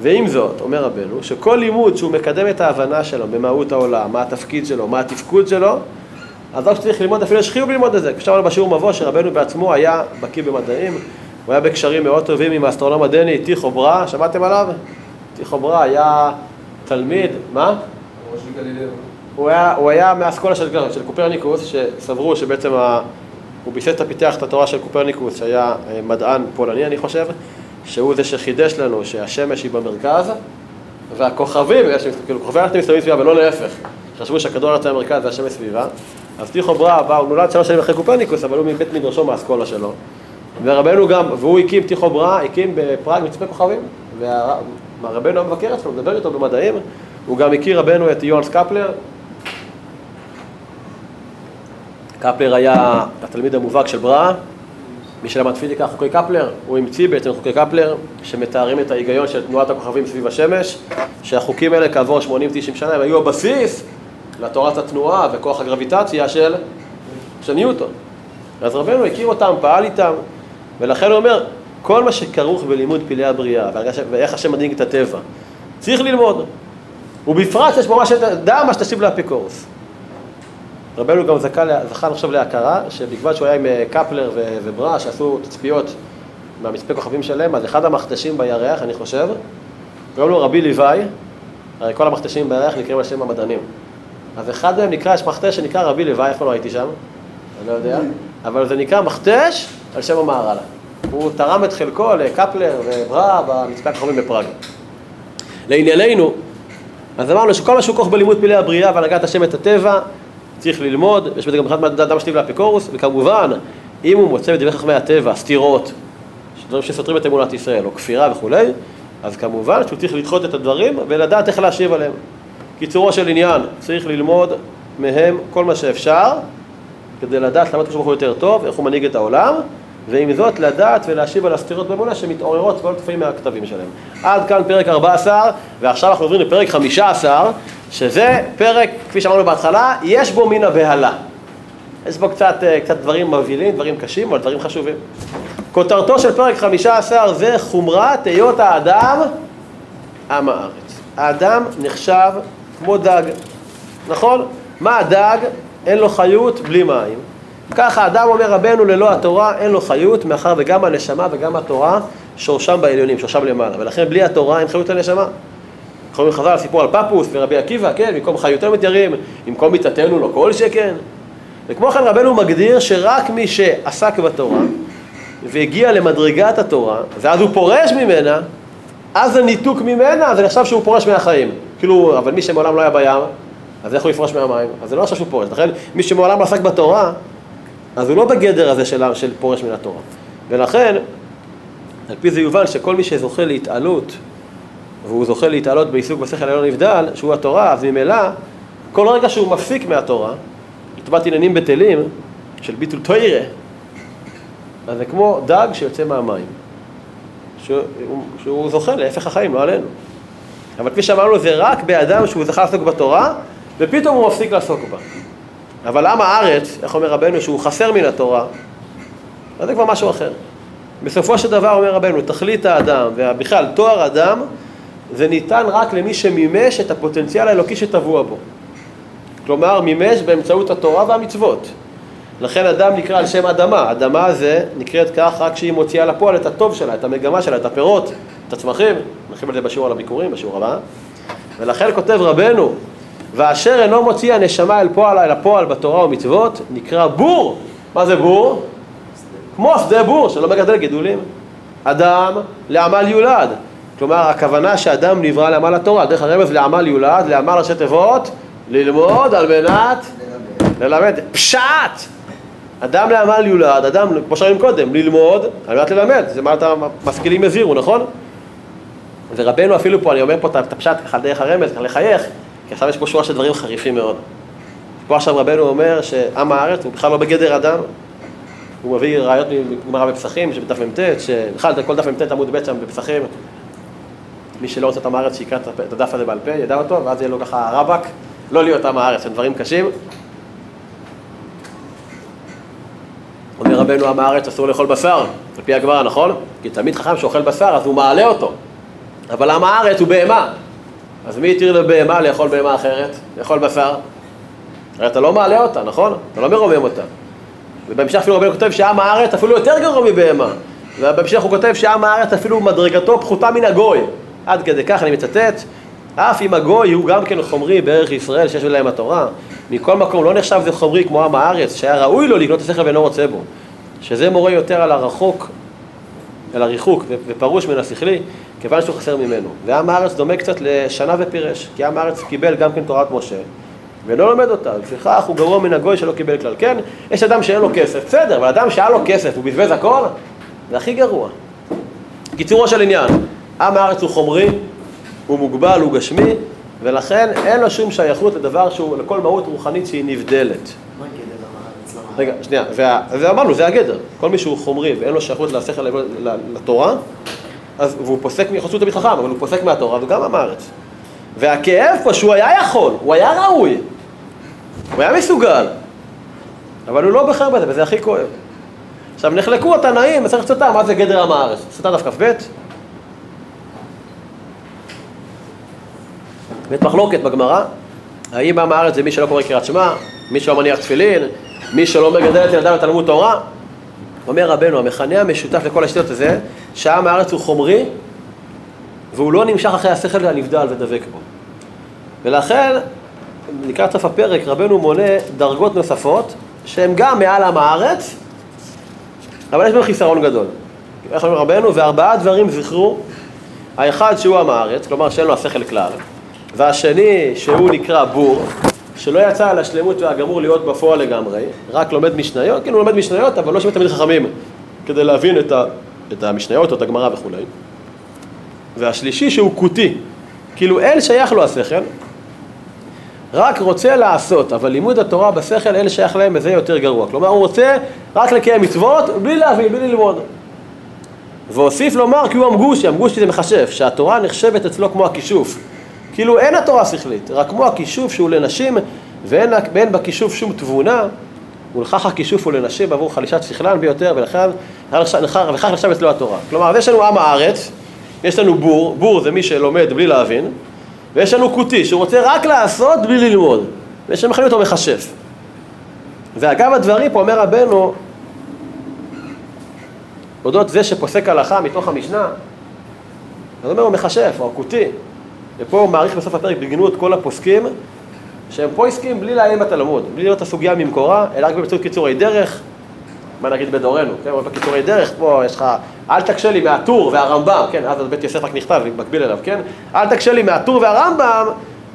[0.00, 4.66] ועם זאת, אומר רבנו, שכל לימוד שהוא מקדם את ההבנה שלו במהות העולם, מה התפקיד
[4.66, 5.78] שלו, מה התפקוד שלו,
[6.54, 8.12] אז רק שצריך ללמוד, אפילו יש חיוב ללמוד את זה.
[8.12, 10.98] כפי שאמרנו בשיעור מבוא, שרבנו בעצמו היה בקיא במדעים,
[11.46, 14.68] הוא היה בקשרים מאוד טובים עם האסטרונום הדני, טיכו ברא, שמעתם עליו?
[15.36, 16.32] טיכו ברא היה
[16.84, 17.76] תלמיד, מה?
[19.36, 23.00] הוא היה, הוא היה מהאסכולה של, של קופרניקוס, שסברו שבעצם ה,
[23.64, 27.26] הוא ביסס את הפיתח את התורה של קופרניקוס, שהיה אה, מדען פולני, אני חושב,
[27.84, 30.32] שהוא זה שחידש לנו שהשמש היא במרכז,
[31.16, 31.86] והכוכבים,
[32.26, 33.70] כאילו כוכבי הלכתם מסתובבים סביבה ולא להפך,
[34.18, 35.86] חשבו שהכדור הארץ היה המרכז והשמש סביבה,
[36.38, 39.66] אז טיכו ברא בא, הוא נולד שלוש שנים אחרי קופרניקוס, אבל הוא מבית מדרשו מהאסכולה
[39.66, 39.92] שלו.
[40.64, 43.80] ורבנו גם, והוא הקים, טיכו ברא, הקים בפראג מצפה כוכבים,
[45.02, 46.74] והרבנו המבקר אצלו, מדבר איתו במדעים,
[47.26, 48.88] הוא גם הכיר רבנו את יוהנס קפלר.
[52.18, 54.32] קפלר היה התלמיד המובהק של ברא,
[55.22, 59.70] מי שלמד פיזיקה חוקי קפלר, הוא המציא בעצם חוקי קפלר שמתארים את ההיגיון של תנועת
[59.70, 60.78] הכוכבים סביב השמש,
[61.22, 62.22] שהחוקים האלה כעבור 80-90
[62.74, 63.84] שנה הם היו הבסיס
[64.40, 66.54] לתורת התנועה וכוח הגרביטציה של,
[67.42, 67.88] של ניוטון.
[68.62, 70.12] אז רבנו הכיר אותם, פעל איתם,
[70.80, 71.44] ולכן הוא אומר,
[71.82, 73.70] כל מה שכרוך בלימוד פלאי הבריאה
[74.10, 75.18] ואיך השם מדאיג את הטבע,
[75.80, 76.46] צריך ללמוד.
[77.28, 79.64] ובפרט יש בו מה שדע מה שתשיב לאפיקורוס.
[80.98, 84.30] רבנו גם זכה, זכה עכשיו להכרה, שבגלל שהוא היה עם אה, קפלר
[84.64, 85.94] וברה, שעשו תצפיות
[86.62, 89.28] מהמצפה כוכבים שלהם, אז אחד המכתשים בירח, אני חושב,
[90.14, 91.00] קוראים לו רבי לוואי,
[91.80, 93.58] הרי כל המכתשים בירח נקראים על שם המדענים.
[94.36, 96.86] אז אחד מהם נקרא, יש מכתש שנקרא רבי לוואי, איפה לא הייתי שם?
[97.60, 97.98] אני לא יודע,
[98.44, 99.66] אבל זה נקרא מכתש
[99.96, 100.56] על שם המהר"ל.
[101.10, 104.46] הוא תרם את חלקו לקפלר וברה במצפה הכוכבים בפראג.
[105.68, 106.34] לענייננו,
[107.18, 110.00] אז אמרנו שכל מה שהוא כרוך בלימוד פלאי הבריאה והנהגת השם את הטבע,
[110.62, 113.50] צריך ללמוד, יש בזה גם אחד מהאדם שלי והאפיקורוס, וכמובן,
[114.04, 115.92] אם הוא מוצא בדברי חכמי הטבע סתירות,
[116.68, 118.66] דברים שסותרים את אמונת ישראל, או כפירה וכולי,
[119.22, 122.12] אז כמובן שהוא צריך לדחות את הדברים ולדעת איך להשיב עליהם.
[122.78, 124.52] קיצורו של עניין, צריך ללמוד
[124.98, 126.32] מהם כל מה שאפשר,
[127.20, 129.54] כדי לדעת למה הקדוש ברוך יותר טוב, איך הוא מנהיג את העולם,
[130.08, 133.88] ועם זאת לדעת ולהשיב על הסתירות באמונה שמתעוררות כל לפעמים מהכתבים שלהם.
[134.22, 135.50] עד כאן פרק 14,
[135.80, 137.52] ועכשיו אנחנו עוברים לפרק 15,
[137.90, 141.12] שזה פרק, כפי שאמרנו בהתחלה, יש בו מן הבהלה.
[142.06, 144.94] יש בו קצת, אה, קצת דברים מבהילים, דברים קשים, אבל דברים חשובים.
[145.72, 149.18] כותרתו של פרק 15 זה חומרת היות האדם
[150.30, 151.00] עם הארץ.
[151.16, 152.32] האדם נחשב
[152.78, 153.22] כמו דג,
[154.08, 154.46] נכון?
[154.80, 155.38] מה הדג?
[155.86, 157.18] אין לו חיות בלי מים.
[157.70, 162.00] ככה אדם אומר רבנו ללא התורה אין לו חיות, מאחר וגם הנשמה וגם התורה
[162.36, 165.26] שורשם בעליונים, שורשם למעלה, ולכן בלי התורה אין חיות לנשמה.
[166.18, 169.14] אומרים חז"ל סיפור על פפוס ורבי עקיבא, כן, במקום חיותנו מתיירים,
[169.46, 170.94] במקום מיתתנו לא כל שכן.
[171.66, 174.60] וכמו כן רבנו מגדיר שרק מי שעסק בתורה
[175.46, 178.40] והגיע למדרגת התורה, ואז הוא פורש ממנה,
[179.14, 181.50] אז זה ניתוק ממנה, זה נחשב שהוא פורש מהחיים.
[181.78, 183.20] כאילו, אבל מי שמעולם לא היה בים,
[183.84, 184.68] אז איך הוא יפרוש מהמים?
[184.82, 185.48] אז זה לא נחשב שהוא פורש.
[185.52, 187.12] לכן, מי שמעולם לא עסק בתורה,
[187.96, 190.00] אז הוא לא בגדר הזה של, של פורש מן התורה.
[190.48, 190.96] ולכן,
[192.08, 194.12] על פי זה יובן שכל מי שזוכה להתעלות,
[195.06, 198.30] והוא זוכה להתעלות בעיסוק בשכל העליון נבדל, שהוא התורה, אז ממילא,
[198.92, 200.34] כל רגע שהוא מפסיק מהתורה,
[200.98, 201.98] לטובת עניינים בטלים,
[202.62, 203.40] של ביטול תוירה,
[204.88, 206.46] אז זה כמו דג שיוצא מהמים,
[207.64, 207.78] שהוא,
[208.42, 209.86] שהוא זוכה להפך החיים, לא עלינו.
[210.78, 213.34] אבל כפי שאמרנו, זה רק באדם שהוא זכה לעסוק בתורה,
[213.78, 214.98] ופתאום הוא מפסיק לעסוק בה.
[215.84, 218.44] אבל עם הארץ, איך אומר רבנו, שהוא חסר מן התורה,
[219.60, 220.32] אז זה כבר משהו אחר.
[221.02, 224.40] בסופו של דבר אומר רבנו, תכלית האדם, ובכלל תואר אדם,
[225.14, 228.36] זה ניתן רק למי שמימש את הפוטנציאל האלוקי שטבוע בו.
[229.46, 231.68] כלומר, מימש באמצעות התורה והמצוות.
[232.40, 233.90] לכן אדם נקרא על שם אדמה.
[233.90, 237.64] אדמה זה נקראת כך רק כשהיא מוציאה לפועל את הטוב שלה, את המגמה שלה, את
[237.64, 238.12] הפירות,
[238.48, 238.96] את הצמחים.
[239.30, 240.78] נרחיב על זה בשיעור על הביקורים, בשיעור הבא.
[241.58, 242.74] ולכן כותב רבנו,
[243.34, 247.58] ואשר אינו מוציא הנשמה אל פועל אל הפועל בתורה ומצוות, נקרא בור.
[247.94, 248.62] מה זה בור?
[249.56, 251.18] כמו שדה בור שלא מגדל גידולים.
[251.84, 252.32] אדם
[252.68, 253.48] לעמל יולד.
[253.98, 258.30] כלומר, הכוונה שאדם נברא לעמל התורה, דרך הרמז לעמל יולד, לעמל ראשי תיבות,
[258.70, 260.06] ללמוד על מנת
[260.80, 261.14] ללמד.
[261.32, 261.60] פשט!
[262.80, 266.24] אדם לעמל יולד, אדם, כמו שראינו קודם, ללמוד על מנת ללמד.
[266.28, 266.74] זה מה אתה
[267.04, 268.04] משכילים הזהירו, נכון?
[269.36, 272.22] ורבנו אפילו פה, אני אומר פה את הפשט ככה דרך הרמז, ככה לחייך,
[272.68, 274.16] כי עכשיו יש פה שורה של דברים חריפים מאוד.
[275.06, 277.78] פה עכשיו רבנו אומר שעם הארץ הוא בכלל לא בגדר אדם,
[278.82, 283.22] הוא מביא ראיות מגמרא בפסחים, שבדף מ"ט, שבכלל כל דף מ"ט עמוד ב' שם בפסחים,
[284.60, 287.20] מי שלא רוצה את עם הארץ שיקרא את הדף הזה בעל פה, ידע אותו, ואז
[287.20, 288.06] יהיה לו ככה רבאק,
[288.50, 289.90] לא להיות עם הארץ, הם דברים קשים.
[293.58, 295.18] אומר רבנו עם הארץ אסור לאכול בשר,
[295.56, 296.36] על פי הגמרא, נכון?
[296.62, 298.52] כי תמיד חכם שאוכל בשר אז הוא מעלה אותו,
[299.30, 300.52] אבל עם הארץ הוא בהמה,
[301.26, 303.16] אז מי התיר לבהמה לאכול בהמה אחרת?
[303.38, 303.94] לאכול בשר?
[304.98, 306.14] הרי אתה לא מעלה אותה, נכון?
[306.32, 307.02] אתה לא מרומם אותה.
[307.88, 310.52] ובהמשך אפילו רבנו כותב שעם הארץ אפילו יותר גרוע מבהמה.
[311.00, 313.98] ובהמשך הוא כותב שעם הארץ אפילו מדרגתו פחותה מן הגוי.
[314.46, 315.62] עד כדי כך אני מצטט,
[316.16, 319.26] אף אם הגוי הוא גם כן חומרי בערך ישראל שיש להם התורה,
[319.70, 322.82] מכל מקום לא נחשב זה חומרי כמו עם הארץ, שהיה ראוי לו לקנות את השכל
[322.82, 323.38] ואינו רוצה בו.
[324.00, 325.48] שזה מורה יותר על הרחוק,
[326.54, 328.18] על הריחוק ופרוש מן השכלי,
[328.60, 329.48] כיוון שהוא חסר ממנו.
[329.66, 333.38] ועם הארץ דומה קצת לשנה ופירש, כי עם הארץ קיבל גם כן תורת משה,
[334.06, 336.54] ולא לומד אותה, לפיכך הוא גרוע מן הגוי שלא קיבל כלל.
[336.58, 336.76] כן,
[337.10, 340.02] יש אדם שאין לו כסף, בסדר, אבל אדם שהיה לו כסף, הוא בזבז הכל,
[340.70, 341.28] זה הכי גרוע.
[342.36, 343.08] קיצורו של עניין,
[343.60, 344.48] עם הארץ הוא חומרי,
[345.26, 346.34] הוא מוגבל, הוא גשמי,
[346.82, 350.72] ולכן אין לו שום שייכות לדבר שהוא, לכל מהות רוחנית שהיא נבדלת.
[351.00, 351.96] מה גדר עם הארץ?
[351.96, 352.01] למה?
[352.18, 353.98] רגע, שנייה, וה- ואמרנו, זה הגדר.
[354.20, 355.86] כל מי שהוא חומרי ואין לו שייכות לשכל
[356.54, 356.94] לתורה,
[357.78, 360.70] אז, והוא פוסק, יכול להיות שהוא תמיד חכם, אבל הוא פוסק מהתורה, וגם עם הארץ.
[361.38, 363.78] והכאב פה שהוא היה יכול, הוא היה ראוי,
[364.94, 365.66] הוא היה מסוגל,
[366.88, 368.26] אבל הוא לא בחר בזה, וזה הכי כואב.
[369.14, 371.58] עכשיו, נחלקו התנאים, מסכת סוטה, מה זה גדר עם הארץ?
[371.70, 372.32] סוטה דף כ"ב?
[376.70, 377.64] בית מחלוקת בגמרא,
[378.32, 379.92] האם עם הארץ זה מי שלא קורא קריאת שמע,
[380.30, 381.22] מי שלא מניח תפילין,
[381.72, 383.40] מי שלא מגדל את ילדיו לתלמוד תורה?
[384.28, 386.38] אומר רבנו, המכנה המשותף לכל השיטות הזה,
[386.74, 387.84] שעם הארץ הוא חומרי,
[389.14, 391.18] והוא לא נמשך אחרי השכל הנבדל ודבק בו.
[392.22, 392.72] ולכן,
[393.66, 395.02] לקראת סוף הפרק, רבנו מונה
[395.36, 398.16] דרגות נוספות, שהן גם מעל עם הארץ,
[399.52, 400.46] אבל יש בהם חיסרון גדול.
[401.12, 401.74] איך אומר רבנו?
[401.74, 402.96] וארבעה דברים זכרו,
[403.76, 405.90] האחד שהוא עם הארץ, כלומר שאין לו השכל כלל.
[406.56, 408.42] והשני שהוא נקרא בור,
[408.96, 413.54] שלא יצא על השלמות והגמור להיות בפועל לגמרי, רק לומד משניות, כאילו לומד משניות, אבל
[413.54, 414.26] לא שומע תמיד חכמים
[414.86, 415.64] כדי להבין את, ה,
[416.12, 417.42] את המשניות או את הגמרא וכולי.
[418.76, 419.94] והשלישי שהוא כותי,
[420.56, 421.80] כאילו אין שייך לו השכל,
[423.34, 427.06] רק רוצה לעשות, אבל לימוד התורה בשכל אין שייך להם וזה יותר גרוע.
[427.10, 427.76] כלומר, הוא רוצה
[428.16, 430.18] רק לקיים מצוות בלי להבין, בלי ללמוד.
[431.50, 435.58] והוסיף לומר כי הוא המגושי, המגושי זה מחשב, שהתורה נחשבת אצלו כמו הכישוף.
[436.12, 438.78] כאילו אין התורה שכלית, רק כמו הכישוף שהוא לנשים
[439.24, 441.02] ואין, ואין בכישוף שום תבונה,
[441.76, 444.50] ולכך הכישוף הוא לנשים בעבור חלישת שכלן ביותר, ולכן
[444.92, 446.38] וכך נחשב אצלו התורה.
[446.50, 447.70] כלומר, יש לנו עם הארץ,
[448.24, 450.52] יש לנו בור, בור זה מי שלומד בלי להבין,
[451.14, 453.66] ויש לנו כותי שרוצה רק לעשות בלי ללמוד,
[454.08, 455.12] ויש לנו אותו מכשף.
[456.36, 457.94] ואגב הדברים פה אומר רבנו,
[460.44, 462.28] אודות זה שפוסק הלכה מתוך המשנה,
[463.64, 464.84] אז אומר הוא מכשף, או הכותי.
[465.58, 467.66] ופה הוא מעריך בסוף הפרק בגנות כל הפוסקים,
[468.50, 472.60] שהם פויסקים בלי לעיין בתלמוד, בלי לראות את הסוגיה ממקורה, אלא רק באמצעות קיצורי דרך,
[473.40, 475.64] מה נגיד בדורנו, כן, בקיצורי דרך, פה יש לך,
[476.10, 479.60] אל תקשה לי מהטור והרמב"ם, כן, אז בית יוסף רק נכתב, מקביל אליו, כן,
[479.94, 481.46] אל תקשה לי מהטור והרמב"ם,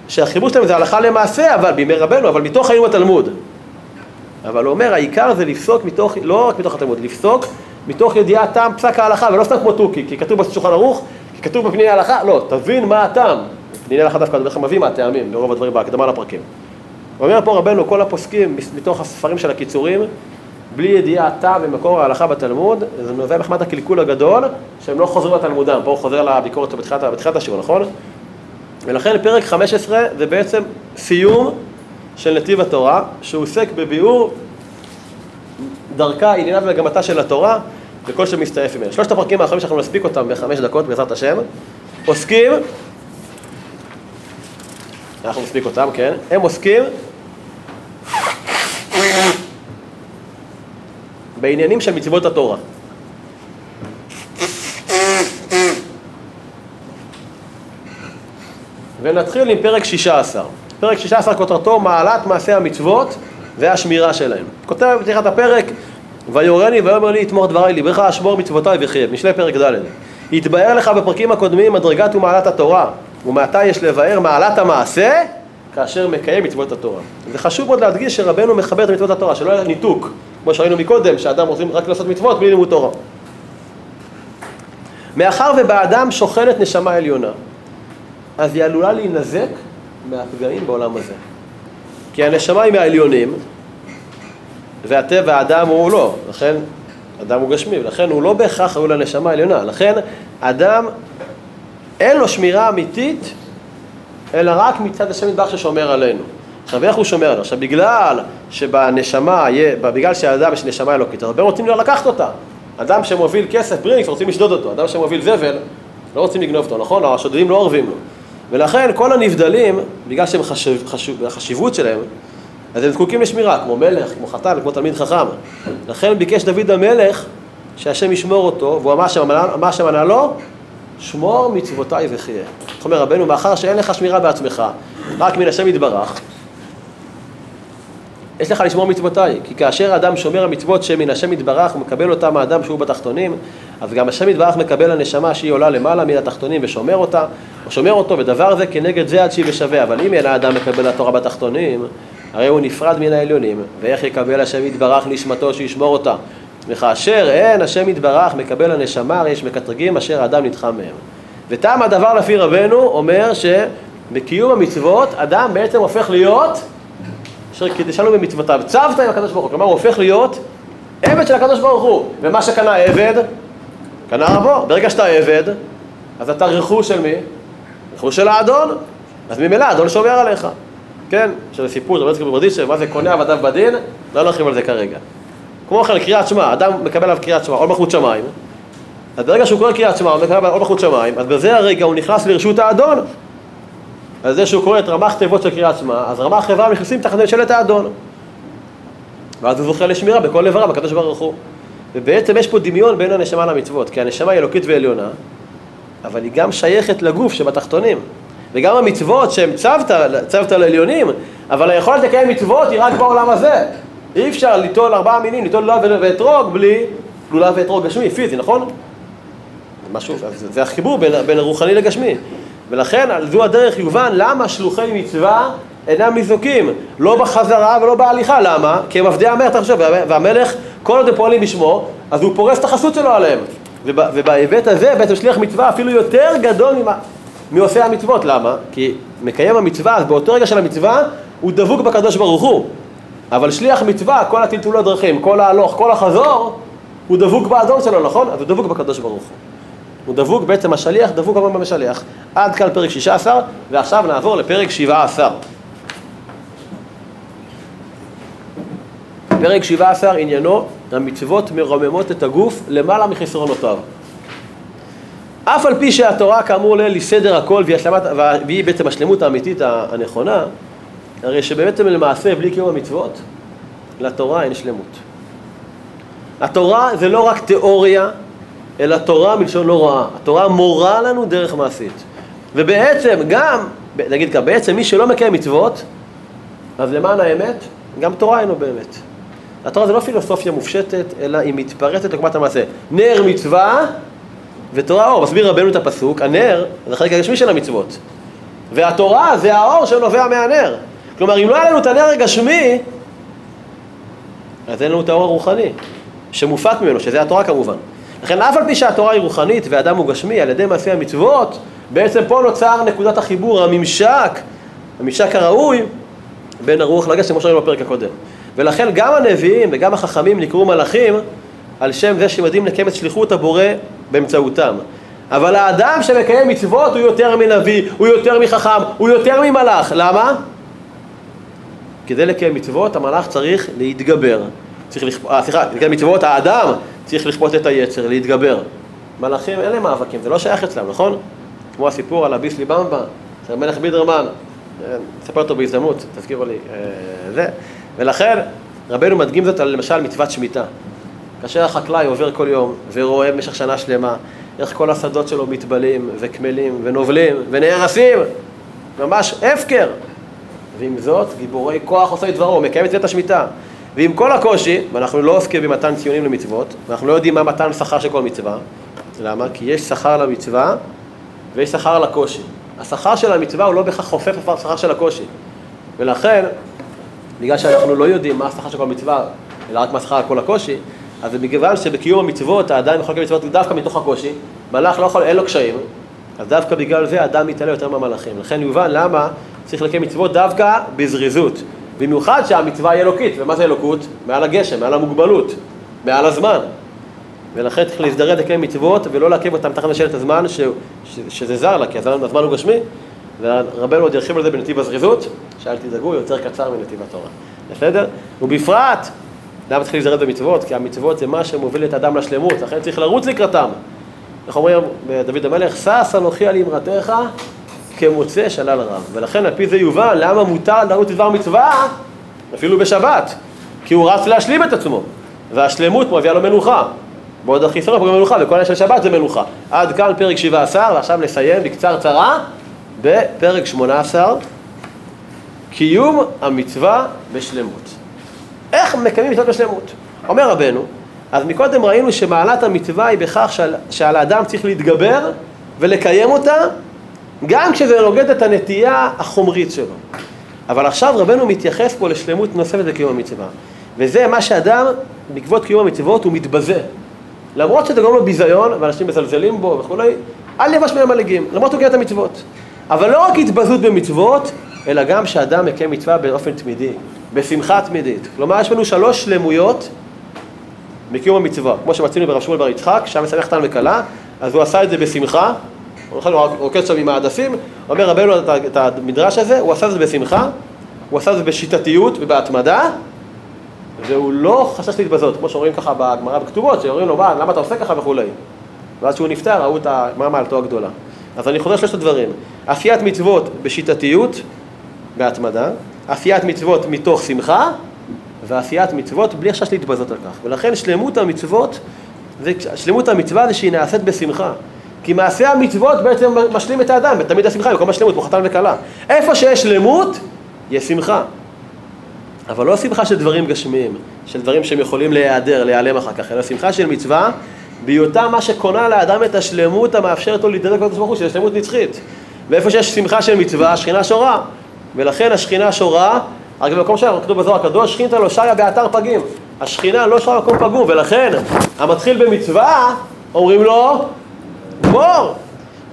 [0.08, 3.30] שהחיבור שלהם זה הלכה למעשה, אבל בימי רבנו, אבל מתוך היום התלמוד.
[4.46, 7.46] אבל הוא אומר, העיקר זה לפסוק מתוך, לא רק מתוך התלמוד, לפסוק
[7.88, 11.06] מתוך ידיעת טעם פסק ההלכה, ולא סתם כמו תוכי, כי כתוב בשולחן ערוך,
[11.48, 13.38] כתוב בפניני ההלכה, לא, תבין מה הטעם.
[13.86, 16.40] פניני ההלכה דווקא בדרך כלל מביא מה הטעמים, ברוב הדברים בהקדמה לפרקים.
[17.20, 20.02] אומר פה רבנו, כל הפוסקים מתוך הספרים של הקיצורים,
[20.76, 24.44] בלי ידיעת טעם ומקור ההלכה בתלמוד, זה נובע מחמת הקלקול הגדול,
[24.86, 27.84] שהם לא חוזרים לתלמודם, פה הוא חוזר לביקורת בתחילת, בתחילת השיעור, נכון?
[28.86, 30.64] ולכן פרק 15 זה בעצם
[30.98, 31.54] סיום
[32.16, 34.34] של נתיב התורה, שהוא עוסק בביאור
[35.96, 37.60] דרכה, עניינה ומגמתה של התורה,
[38.08, 38.94] וכל שמסתעף ממנו.
[38.94, 41.38] שלושת הפרקים האחרונים שאנחנו נספיק אותם בחמש דקות בעזרת השם,
[42.06, 42.52] עוסקים,
[45.26, 46.84] אנחנו נספיק אותם, כן, הם עוסקים
[51.42, 52.58] בעניינים של מצוות התורה.
[59.02, 60.44] ונתחיל עם פרק 16.
[60.80, 63.16] פרק 16 כותרתו מעלת מעשי המצוות
[63.58, 64.46] והשמירה שלהם.
[64.66, 65.66] כותב בפתיחת הפרק,
[66.34, 69.74] ויורני ויאמר לי תמור דברי ליבך אשמור מצוותיי וחייב, משלי פרק ד'.
[70.34, 72.90] התבאר לך בפרקים הקודמים מדרגת ומעלת התורה,
[73.26, 75.24] ומעתה יש לבאר מעלת המעשה
[75.76, 77.02] כאשר מקיים מצוות התורה.
[77.32, 80.12] זה חשוב מאוד להדגיש שרבנו מכבד את מצוות התורה, שלא יהיה ניתוק,
[80.44, 82.90] כמו שראינו מקודם, שאדם רוצים רק לעשות מצוות בלי לימוד תורה.
[85.18, 87.32] מאחר ובאדם שוכנת נשמה עליונה,
[88.38, 89.50] אז היא עלולה להינזק
[90.10, 91.14] מהפגעים בעולם הזה.
[92.14, 93.34] כי הנשמה היא מהעליונים,
[94.86, 96.56] והטבע האדם הוא לא, לכן
[97.22, 99.64] אדם הוא גשמי, ולכן הוא לא בהכרח ראוי לנשמה העליונה.
[99.64, 99.94] לכן
[100.42, 100.88] אדם
[102.00, 103.34] אין לו שמירה אמיתית,
[104.34, 106.24] אלא רק מצד השם יתברך ששומר עלינו.
[106.66, 107.42] עכשיו איך הוא שומר עלינו?
[107.42, 108.20] עכשיו בגלל
[108.52, 109.46] שבנשמה,
[109.82, 112.28] בגלל שהאדם יש נשמה אלוקית, הרבה רוצים לקחת אותה.
[112.78, 115.56] אדם שמוביל כסף ברינקס רוצים לשדוד אותו, אדם שמוביל זבל
[116.16, 117.04] לא רוצים לגנוב אותו, נכון?
[117.06, 117.94] השודדים לא אורבים לו.
[118.50, 122.00] ולכן כל הנבדלים, בגלל שהם חשב, חשוב, החשיבות שלהם,
[122.76, 125.26] אז הם זקוקים לשמירה, כמו מלך, כמו חתן, כמו תלמיד חכם.
[125.88, 127.26] לכן ביקש דוד המלך
[127.78, 129.28] שהשם ישמור אותו, והוא אמר שם,
[129.60, 130.34] מה השם ענה לו?
[131.00, 132.44] שמור מצוותיי וחיה.
[132.76, 134.64] איך אומר רבנו, מאחר שאין לך שמירה בעצמך,
[135.20, 136.22] רק מן השם יתברך,
[138.40, 142.34] יש לך לשמור מצוותיי, כי כאשר האדם שומר המצוות שמן השם יתברך, הוא מקבל אותם
[142.34, 143.36] מהאדם שהוא בתחתונים,
[143.82, 147.26] אז גם השם יתברך מקבל הנשמה שהיא עולה למעלה מן התחתונים ושומר אותה,
[147.66, 149.84] או שומר אותו, ודבר זה כנגד זה עד שהיא בשווה.
[149.84, 151.86] אבל אם אין האדם מקבל התורה בתחתונים,
[152.34, 156.16] הרי הוא נפרד מן העליונים, ואיך יקבל השם יתברך נשמתו שישמור אותה?
[156.68, 160.96] וכאשר אין השם יתברך מקבל הנשמה, הרי יש מקטרגים אשר האדם נדחה מהם.
[161.50, 166.62] וטעם הדבר לפי רבנו אומר שבקיום המצוות אדם בעצם הופך להיות
[167.54, 170.40] אשר קידשנו במצוותיו, צוות עם הקדוש ברוך הוא, כלומר הוא הופך להיות
[171.02, 173.14] עבד של הקדוש ברוך הוא, ומה שקנה עבד,
[174.10, 175.44] קנה רבו, ברגע שאתה עבד,
[176.20, 177.14] אז אתה רכוש של מי?
[177.96, 178.78] רכוש של האדון,
[179.30, 180.48] אז ממילא האדון שומר עליך,
[181.10, 181.30] כן?
[181.54, 183.76] שזה סיפור, לא זכיר בברדיצ'ה, מה זה קונה עבדיו בדין,
[184.16, 184.98] לא נרחיב על זה כרגע.
[185.70, 188.24] כמו כן, קריאת שמע, אדם מקבל עליו קריאת שמע, עול מלכות שמיים,
[189.18, 191.96] אז ברגע שהוא קורא קריאת שמע, הוא מקבל עול מלכות שמיים, אז בזה הרגע הוא
[191.96, 193.00] נכנס לרשות האדון.
[194.24, 197.20] על זה שהוא קורא את רמ"ח תיבות של קריאת שמע, אז רמ"ח חברה נכנסים תחת
[197.20, 197.92] ממשלת האדון.
[199.42, 201.34] ואז הוא זוכה לשמירה בכל איבריו, בקדוש ברוך הוא.
[201.96, 205.08] ובעצם יש פה דמיון בין הנשמה למצוות, כי הנשמה היא אלוקית ועליונה,
[206.06, 207.98] אבל היא גם שייכת לגוף שבתחתונים.
[208.54, 211.08] וגם המצוות שהן צוותא, צוותא לעליונים,
[211.50, 213.66] אבל היכולת לקיים מצוות היא רק בעולם הזה.
[214.16, 216.84] אי אפשר ליטול ארבעה מינים, ליטול לולב ואתרוג בלי
[217.32, 218.70] לולב ואתרוג גשמי, פיזי, נכון?
[219.92, 222.16] משהו, זה, זה החיבור בין, בין הרוחני לגשמי.
[222.70, 225.52] ולכן זו הדרך יובן למה שלוחי מצווה
[225.88, 228.82] אינם ניזוקים, לא בחזרה ולא בהליכה, למה?
[228.90, 229.78] כי הם עבדי המלך, חושב,
[230.08, 233.40] והמלך, כל עוד הם פועלים בשמו, אז הוא פורס את החסות שלו עליהם.
[233.86, 236.94] ובהיבט הזה בעצם שליח מצווה אפילו יותר גדול ממה,
[237.52, 238.56] מעושי המצוות, למה?
[238.72, 238.94] כי
[239.24, 241.04] מקיים המצווה, אז באותו רגע של המצווה,
[241.42, 242.66] הוא דבוק בקדוש ברוך הוא.
[243.32, 246.60] אבל שליח מצווה, כל הטלטולי דרכים, כל ההלוך, כל החזור,
[247.08, 248.30] הוא דבוק באדון שלו, נכון?
[248.30, 249.38] אז הוא דבוק בקדוש ברוך הוא.
[250.06, 252.04] הוא דבוק, בעצם השליח דבוק גם במשליח.
[252.36, 253.42] עד כאן פרק 16,
[253.72, 255.30] ועכשיו נעבור לפרק 17.
[259.42, 263.78] פרק 17 עניינו, המצוות מרוממות את הגוף למעלה מחסרונותיו.
[265.50, 268.02] אף על פי שהתורה כאמור לעיל היא סדר הכל והיא, השלמת,
[268.48, 270.44] והיא בעצם השלמות האמיתית הנכונה,
[271.24, 273.22] הרי שבעצם למעשה בלי קיום המצוות,
[274.00, 274.98] לתורה אין שלמות.
[276.42, 278.10] התורה זה לא רק תיאוריה,
[278.80, 280.08] אלא תורה מלשון לא רעה.
[280.16, 282.04] התורה מורה לנו דרך מעשית.
[282.56, 283.68] ובעצם גם,
[284.10, 285.84] נגיד ככה, בעצם מי שלא מקיים מצוות,
[286.78, 287.56] אז למען האמת,
[288.00, 288.96] גם תורה אינו באמת.
[289.66, 292.64] התורה זה לא פילוסופיה מופשטת, אלא היא מתפרצת לקומת המעשה.
[292.92, 293.86] נר מצווה
[294.74, 295.24] ותורה אור.
[295.24, 297.98] מסביר רבנו את הפסוק, הנר זה החלק הגשמי של המצוות.
[298.74, 300.76] והתורה זה האור שנובע מהנר.
[301.18, 302.78] כלומר, אם לא היה לנו את הנר הגשמי,
[304.68, 305.72] אז אין לנו את האור הרוחני,
[306.32, 307.76] שמופק ממנו, שזה התורה כמובן.
[308.24, 311.60] לכן אף על פי שהתורה היא רוחנית ואדם הוא גשמי על ידי מעשי המצוות,
[311.90, 314.40] בעצם פה נוצר נקודת החיבור, הממשק,
[315.00, 315.82] הממשק הראוי
[316.66, 318.10] בין הרוח לגשם, כמו שראינו בפרק הקודם.
[318.56, 321.14] ולכן גם הנביאים וגם החכמים נקראו מלאכים
[321.80, 323.64] על שם זה יודעים לקיים את שליחות הבורא
[324.12, 324.76] באמצעותם.
[325.32, 329.94] אבל האדם שמקיים מצוות הוא יותר מנביא, הוא יותר מחכם, הוא יותר ממלאך.
[329.96, 330.36] למה?
[332.08, 334.42] כדי לקיים מצוות המלאך צריך להתגבר.
[334.90, 336.74] צריך לכפות, אה, סליחה, לקיים מצוות האדם
[337.06, 338.60] צריך לכפות את היצר, להתגבר.
[339.20, 341.18] מלאכים אין להם מאבקים, זה לא שייך אצלם, נכון?
[341.76, 343.02] כמו הסיפור על הביסלי במבה,
[343.48, 344.26] של מלך בידרמן,
[345.22, 347.48] נספר אותו בהזדמנות, תזכירו לי, אה, זה.
[347.98, 348.40] ולכן
[348.90, 350.64] רבנו מדגים זאת על למשל מצוות שמיטה.
[351.42, 354.16] כאשר החקלאי עובר כל יום ורואה במשך שנה שלמה
[354.60, 358.20] איך כל השדות שלו מתבלים וקמלים ונובלים ונהרסים,
[359.00, 359.90] ממש הפקר.
[360.80, 363.46] ועם זאת, גיבורי כוח עושה את דברו, מקיים את השמיטה.
[363.96, 368.00] ועם כל הקושי, ואנחנו לא עוסקים במתן ציונים למצוות, ואנחנו לא יודעים מה מתן שכר
[368.00, 368.58] של כל מצווה,
[369.22, 369.48] למה?
[369.54, 370.76] כי יש שכר למצווה
[371.56, 372.42] ויש שכר לקושי.
[372.80, 375.24] השכר של המצווה הוא לא בהכרח חופף לשכר של הקושי.
[375.98, 376.46] ולכן,
[377.42, 379.26] בגלל שאנחנו לא יודעים מה השכר של כל מצווה,
[379.72, 380.76] אלא רק מה השכר על כל הקושי,
[381.24, 384.32] אז זה מכיוון שבקיום המצוות האדם יכול לקיים מצוות דווקא מתוך הקושי,
[384.72, 385.76] מלאך לא יכול, אין לו קשיים,
[386.40, 388.40] אז דווקא בגלל זה האדם מתעלה יותר מהמלאכים.
[388.40, 389.28] לכן יובן למה
[389.66, 391.64] צריך לקיים מצוות דווקא בזריזות.
[391.98, 394.08] במיוחד שהמצווה היא אלוקית, ומה זה אלוקות?
[394.28, 395.56] מעל הגשם, מעל המוגבלות,
[396.06, 396.60] מעל הזמן.
[397.54, 400.62] ולכן צריך להזדרז לקיים מצוות ולא לעכב אותם תחת משלת הזמן ש,
[401.06, 402.80] ש, שזה זר לה, כי הזמן, הזמן הוא גשמי,
[403.42, 405.28] ורבנו עוד ירחיב על זה בנתיב הזריזות,
[405.60, 407.28] שאל תדאגו, יותר קצר מנתיב התורה.
[407.72, 408.08] בסדר?
[408.42, 409.08] ובפרט,
[409.72, 410.64] למה צריך להזדרז במצוות?
[410.64, 413.70] כי המצוות זה מה שמוביל את האדם לשלמות, לכן צריך לרוץ לקראתם.
[414.48, 414.80] איך אומרים
[415.26, 417.14] דוד המלך, שש אנוכי על אמרתך
[417.98, 419.10] כמוצא שלל רב.
[419.14, 421.88] ולכן על פי זה יובן למה מותר לרוץ לדבר מצווה
[422.56, 423.36] אפילו בשבת.
[423.86, 425.04] כי הוא רץ להשלים את עצמו.
[425.54, 426.88] והשלמות מביאה לו מנוחה.
[427.46, 429.44] בעוד החיסרון פוגע מנוחה, וכל העניין של שבת זה מנוחה.
[429.72, 432.40] עד כאן פרק 17, ועכשיו נסיים בקצרצרה
[433.02, 434.36] בפרק 18,
[435.72, 437.97] קיום המצווה בשלמות.
[438.74, 439.92] איך מקיימים מצוות בשלמות?
[440.28, 440.86] אומר רבנו,
[441.32, 445.32] אז מקודם ראינו שמעלת המצווה היא בכך שעל, שעל האדם צריך להתגבר
[445.80, 446.56] ולקיים אותה
[447.46, 449.86] גם כשזה נוגד את הנטייה החומרית שלו.
[450.70, 453.46] אבל עכשיו רבנו מתייחס פה לשלמות נוספת בקיום המצווה.
[453.98, 454.86] וזה מה שאדם,
[455.34, 456.80] בעקבות קיום המצוות, הוא מתבזה.
[457.56, 460.14] למרות שזה גורם לו ביזיון, ואנשים מזלזלים בו וכולי,
[460.60, 462.44] אל יבש מהם הלגים, למרות הוא קיים את המצוות.
[462.90, 464.52] אבל לא רק התבזות במצוות,
[464.88, 466.92] אלא גם שאדם מקיים מצווה באופן תמידי,
[467.34, 468.28] בשמחה תמידית.
[468.36, 469.90] כלומר, יש לנו שלוש שלמויות
[471.12, 471.76] בקיום המצווה.
[471.84, 474.02] כמו שמצינו ברב שמואל בר יצחק, שם משמח אותנו וכלה,
[474.42, 475.54] אז הוא עשה את זה בשמחה,
[476.10, 476.22] הוא
[476.60, 477.56] רוקד שם עם העדפים,
[477.90, 478.34] אומר רבנו
[478.68, 480.50] את המדרש הזה, הוא עשה את זה בשמחה,
[481.10, 482.90] הוא עשה את זה בשיטתיות ובהתמדה,
[484.08, 487.76] והוא לא חשש להתבזות, כמו שאומרים ככה בגמרא בכתובות, שאומרים לו, מה, למה אתה עושה
[487.76, 488.28] ככה וכולי.
[489.02, 490.90] ואז כשהוא נפטר, ראו את מה מעלתו הגדולה.
[491.38, 492.30] אז אני חוזר שלושת הדברים,
[492.68, 494.42] עשיית מצוות בשיטתיות,
[495.18, 495.70] בהתמדה,
[496.08, 497.72] עשיית מצוות מתוך שמחה,
[498.48, 500.38] ועשיית מצוות בלי חשש להתבזות על כך.
[500.44, 501.80] ולכן שלמות המצוות,
[502.76, 504.54] שלמות המצווה זה שהיא נעשית בשמחה.
[505.04, 508.76] כי מעשה המצוות בעצם משלים את האדם, ותמיד השמחה כל השלמות, כמו חתן וכלה.
[509.10, 510.20] איפה שיש שלמות,
[510.72, 511.24] יש שמחה.
[512.50, 513.96] אבל לא שמחה של דברים גשמיים,
[514.26, 517.32] של דברים שהם יכולים להיעדר, להיעלם אחר כך, אלא שמחה של מצווה,
[517.86, 522.00] בהיותה מה שקונה לאדם את השלמות המאפשרת לו להתדרג לקדוש ברוך הוא, של שלמות נצחית.
[522.50, 524.42] ואיפה שיש שמחה של מצווה, השכינה שורה.
[524.98, 526.20] ולכן השכינה שורה,
[526.62, 529.22] רק במקום שם, כתוב בזוהר הקדוש, שכינתא לא שריה באתר פגים.
[529.62, 531.34] השכינה לא שורה במקום פגום, ולכן
[531.80, 532.96] המתחיל במצווה,
[533.34, 534.06] אומרים לו,
[534.82, 535.34] גמור.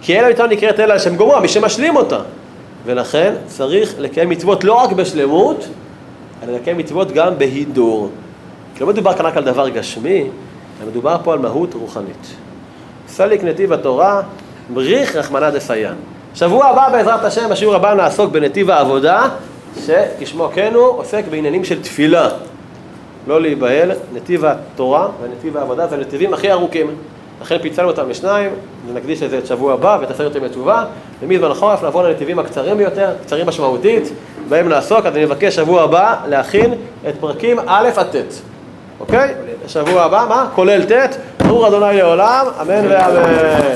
[0.00, 2.18] כי אלא איתה נקראת אלא לשם גמורה, מי שמשלים אותה.
[2.84, 5.68] ולכן צריך לקיים מצוות לא רק בשלמות,
[6.42, 8.10] אלא לקיים מצוות גם בהידור.
[8.74, 10.20] כי לא מדובר כאן רק על דבר גשמי,
[10.80, 12.26] אלא מדובר פה על מהות רוחנית.
[13.08, 14.22] סליק נתיב התורה,
[14.74, 15.94] בריך רחמנא דסיין.
[16.34, 19.22] שבוע הבא בעזרת השם, בשיעור הבא נעסוק בנתיב העבודה,
[19.86, 22.28] שכשמו כן הוא עוסק בעניינים של תפילה.
[23.26, 26.86] לא להיבהל, נתיב התורה ונתיב העבודה זה הנתיבים הכי ארוכים.
[27.42, 28.50] לכן פיצלנו אותם לשניים,
[28.88, 30.84] ונקדיש לזה את שבוע הבא ותעשה אותם לתשובה,
[31.22, 34.12] ומזמן החורף נעבור לנתיבים הקצרים ביותר, קצרים משמעותית,
[34.48, 36.74] בהם נעסוק, אז אני מבקש שבוע הבא להכין
[37.08, 38.34] את פרקים א' עד ט',
[39.00, 39.34] אוקיי?
[39.66, 40.48] שבוע הבא, מה?
[40.54, 41.16] כולל ט',
[41.46, 43.64] ברור אדוני לעולם, אמן ואמן.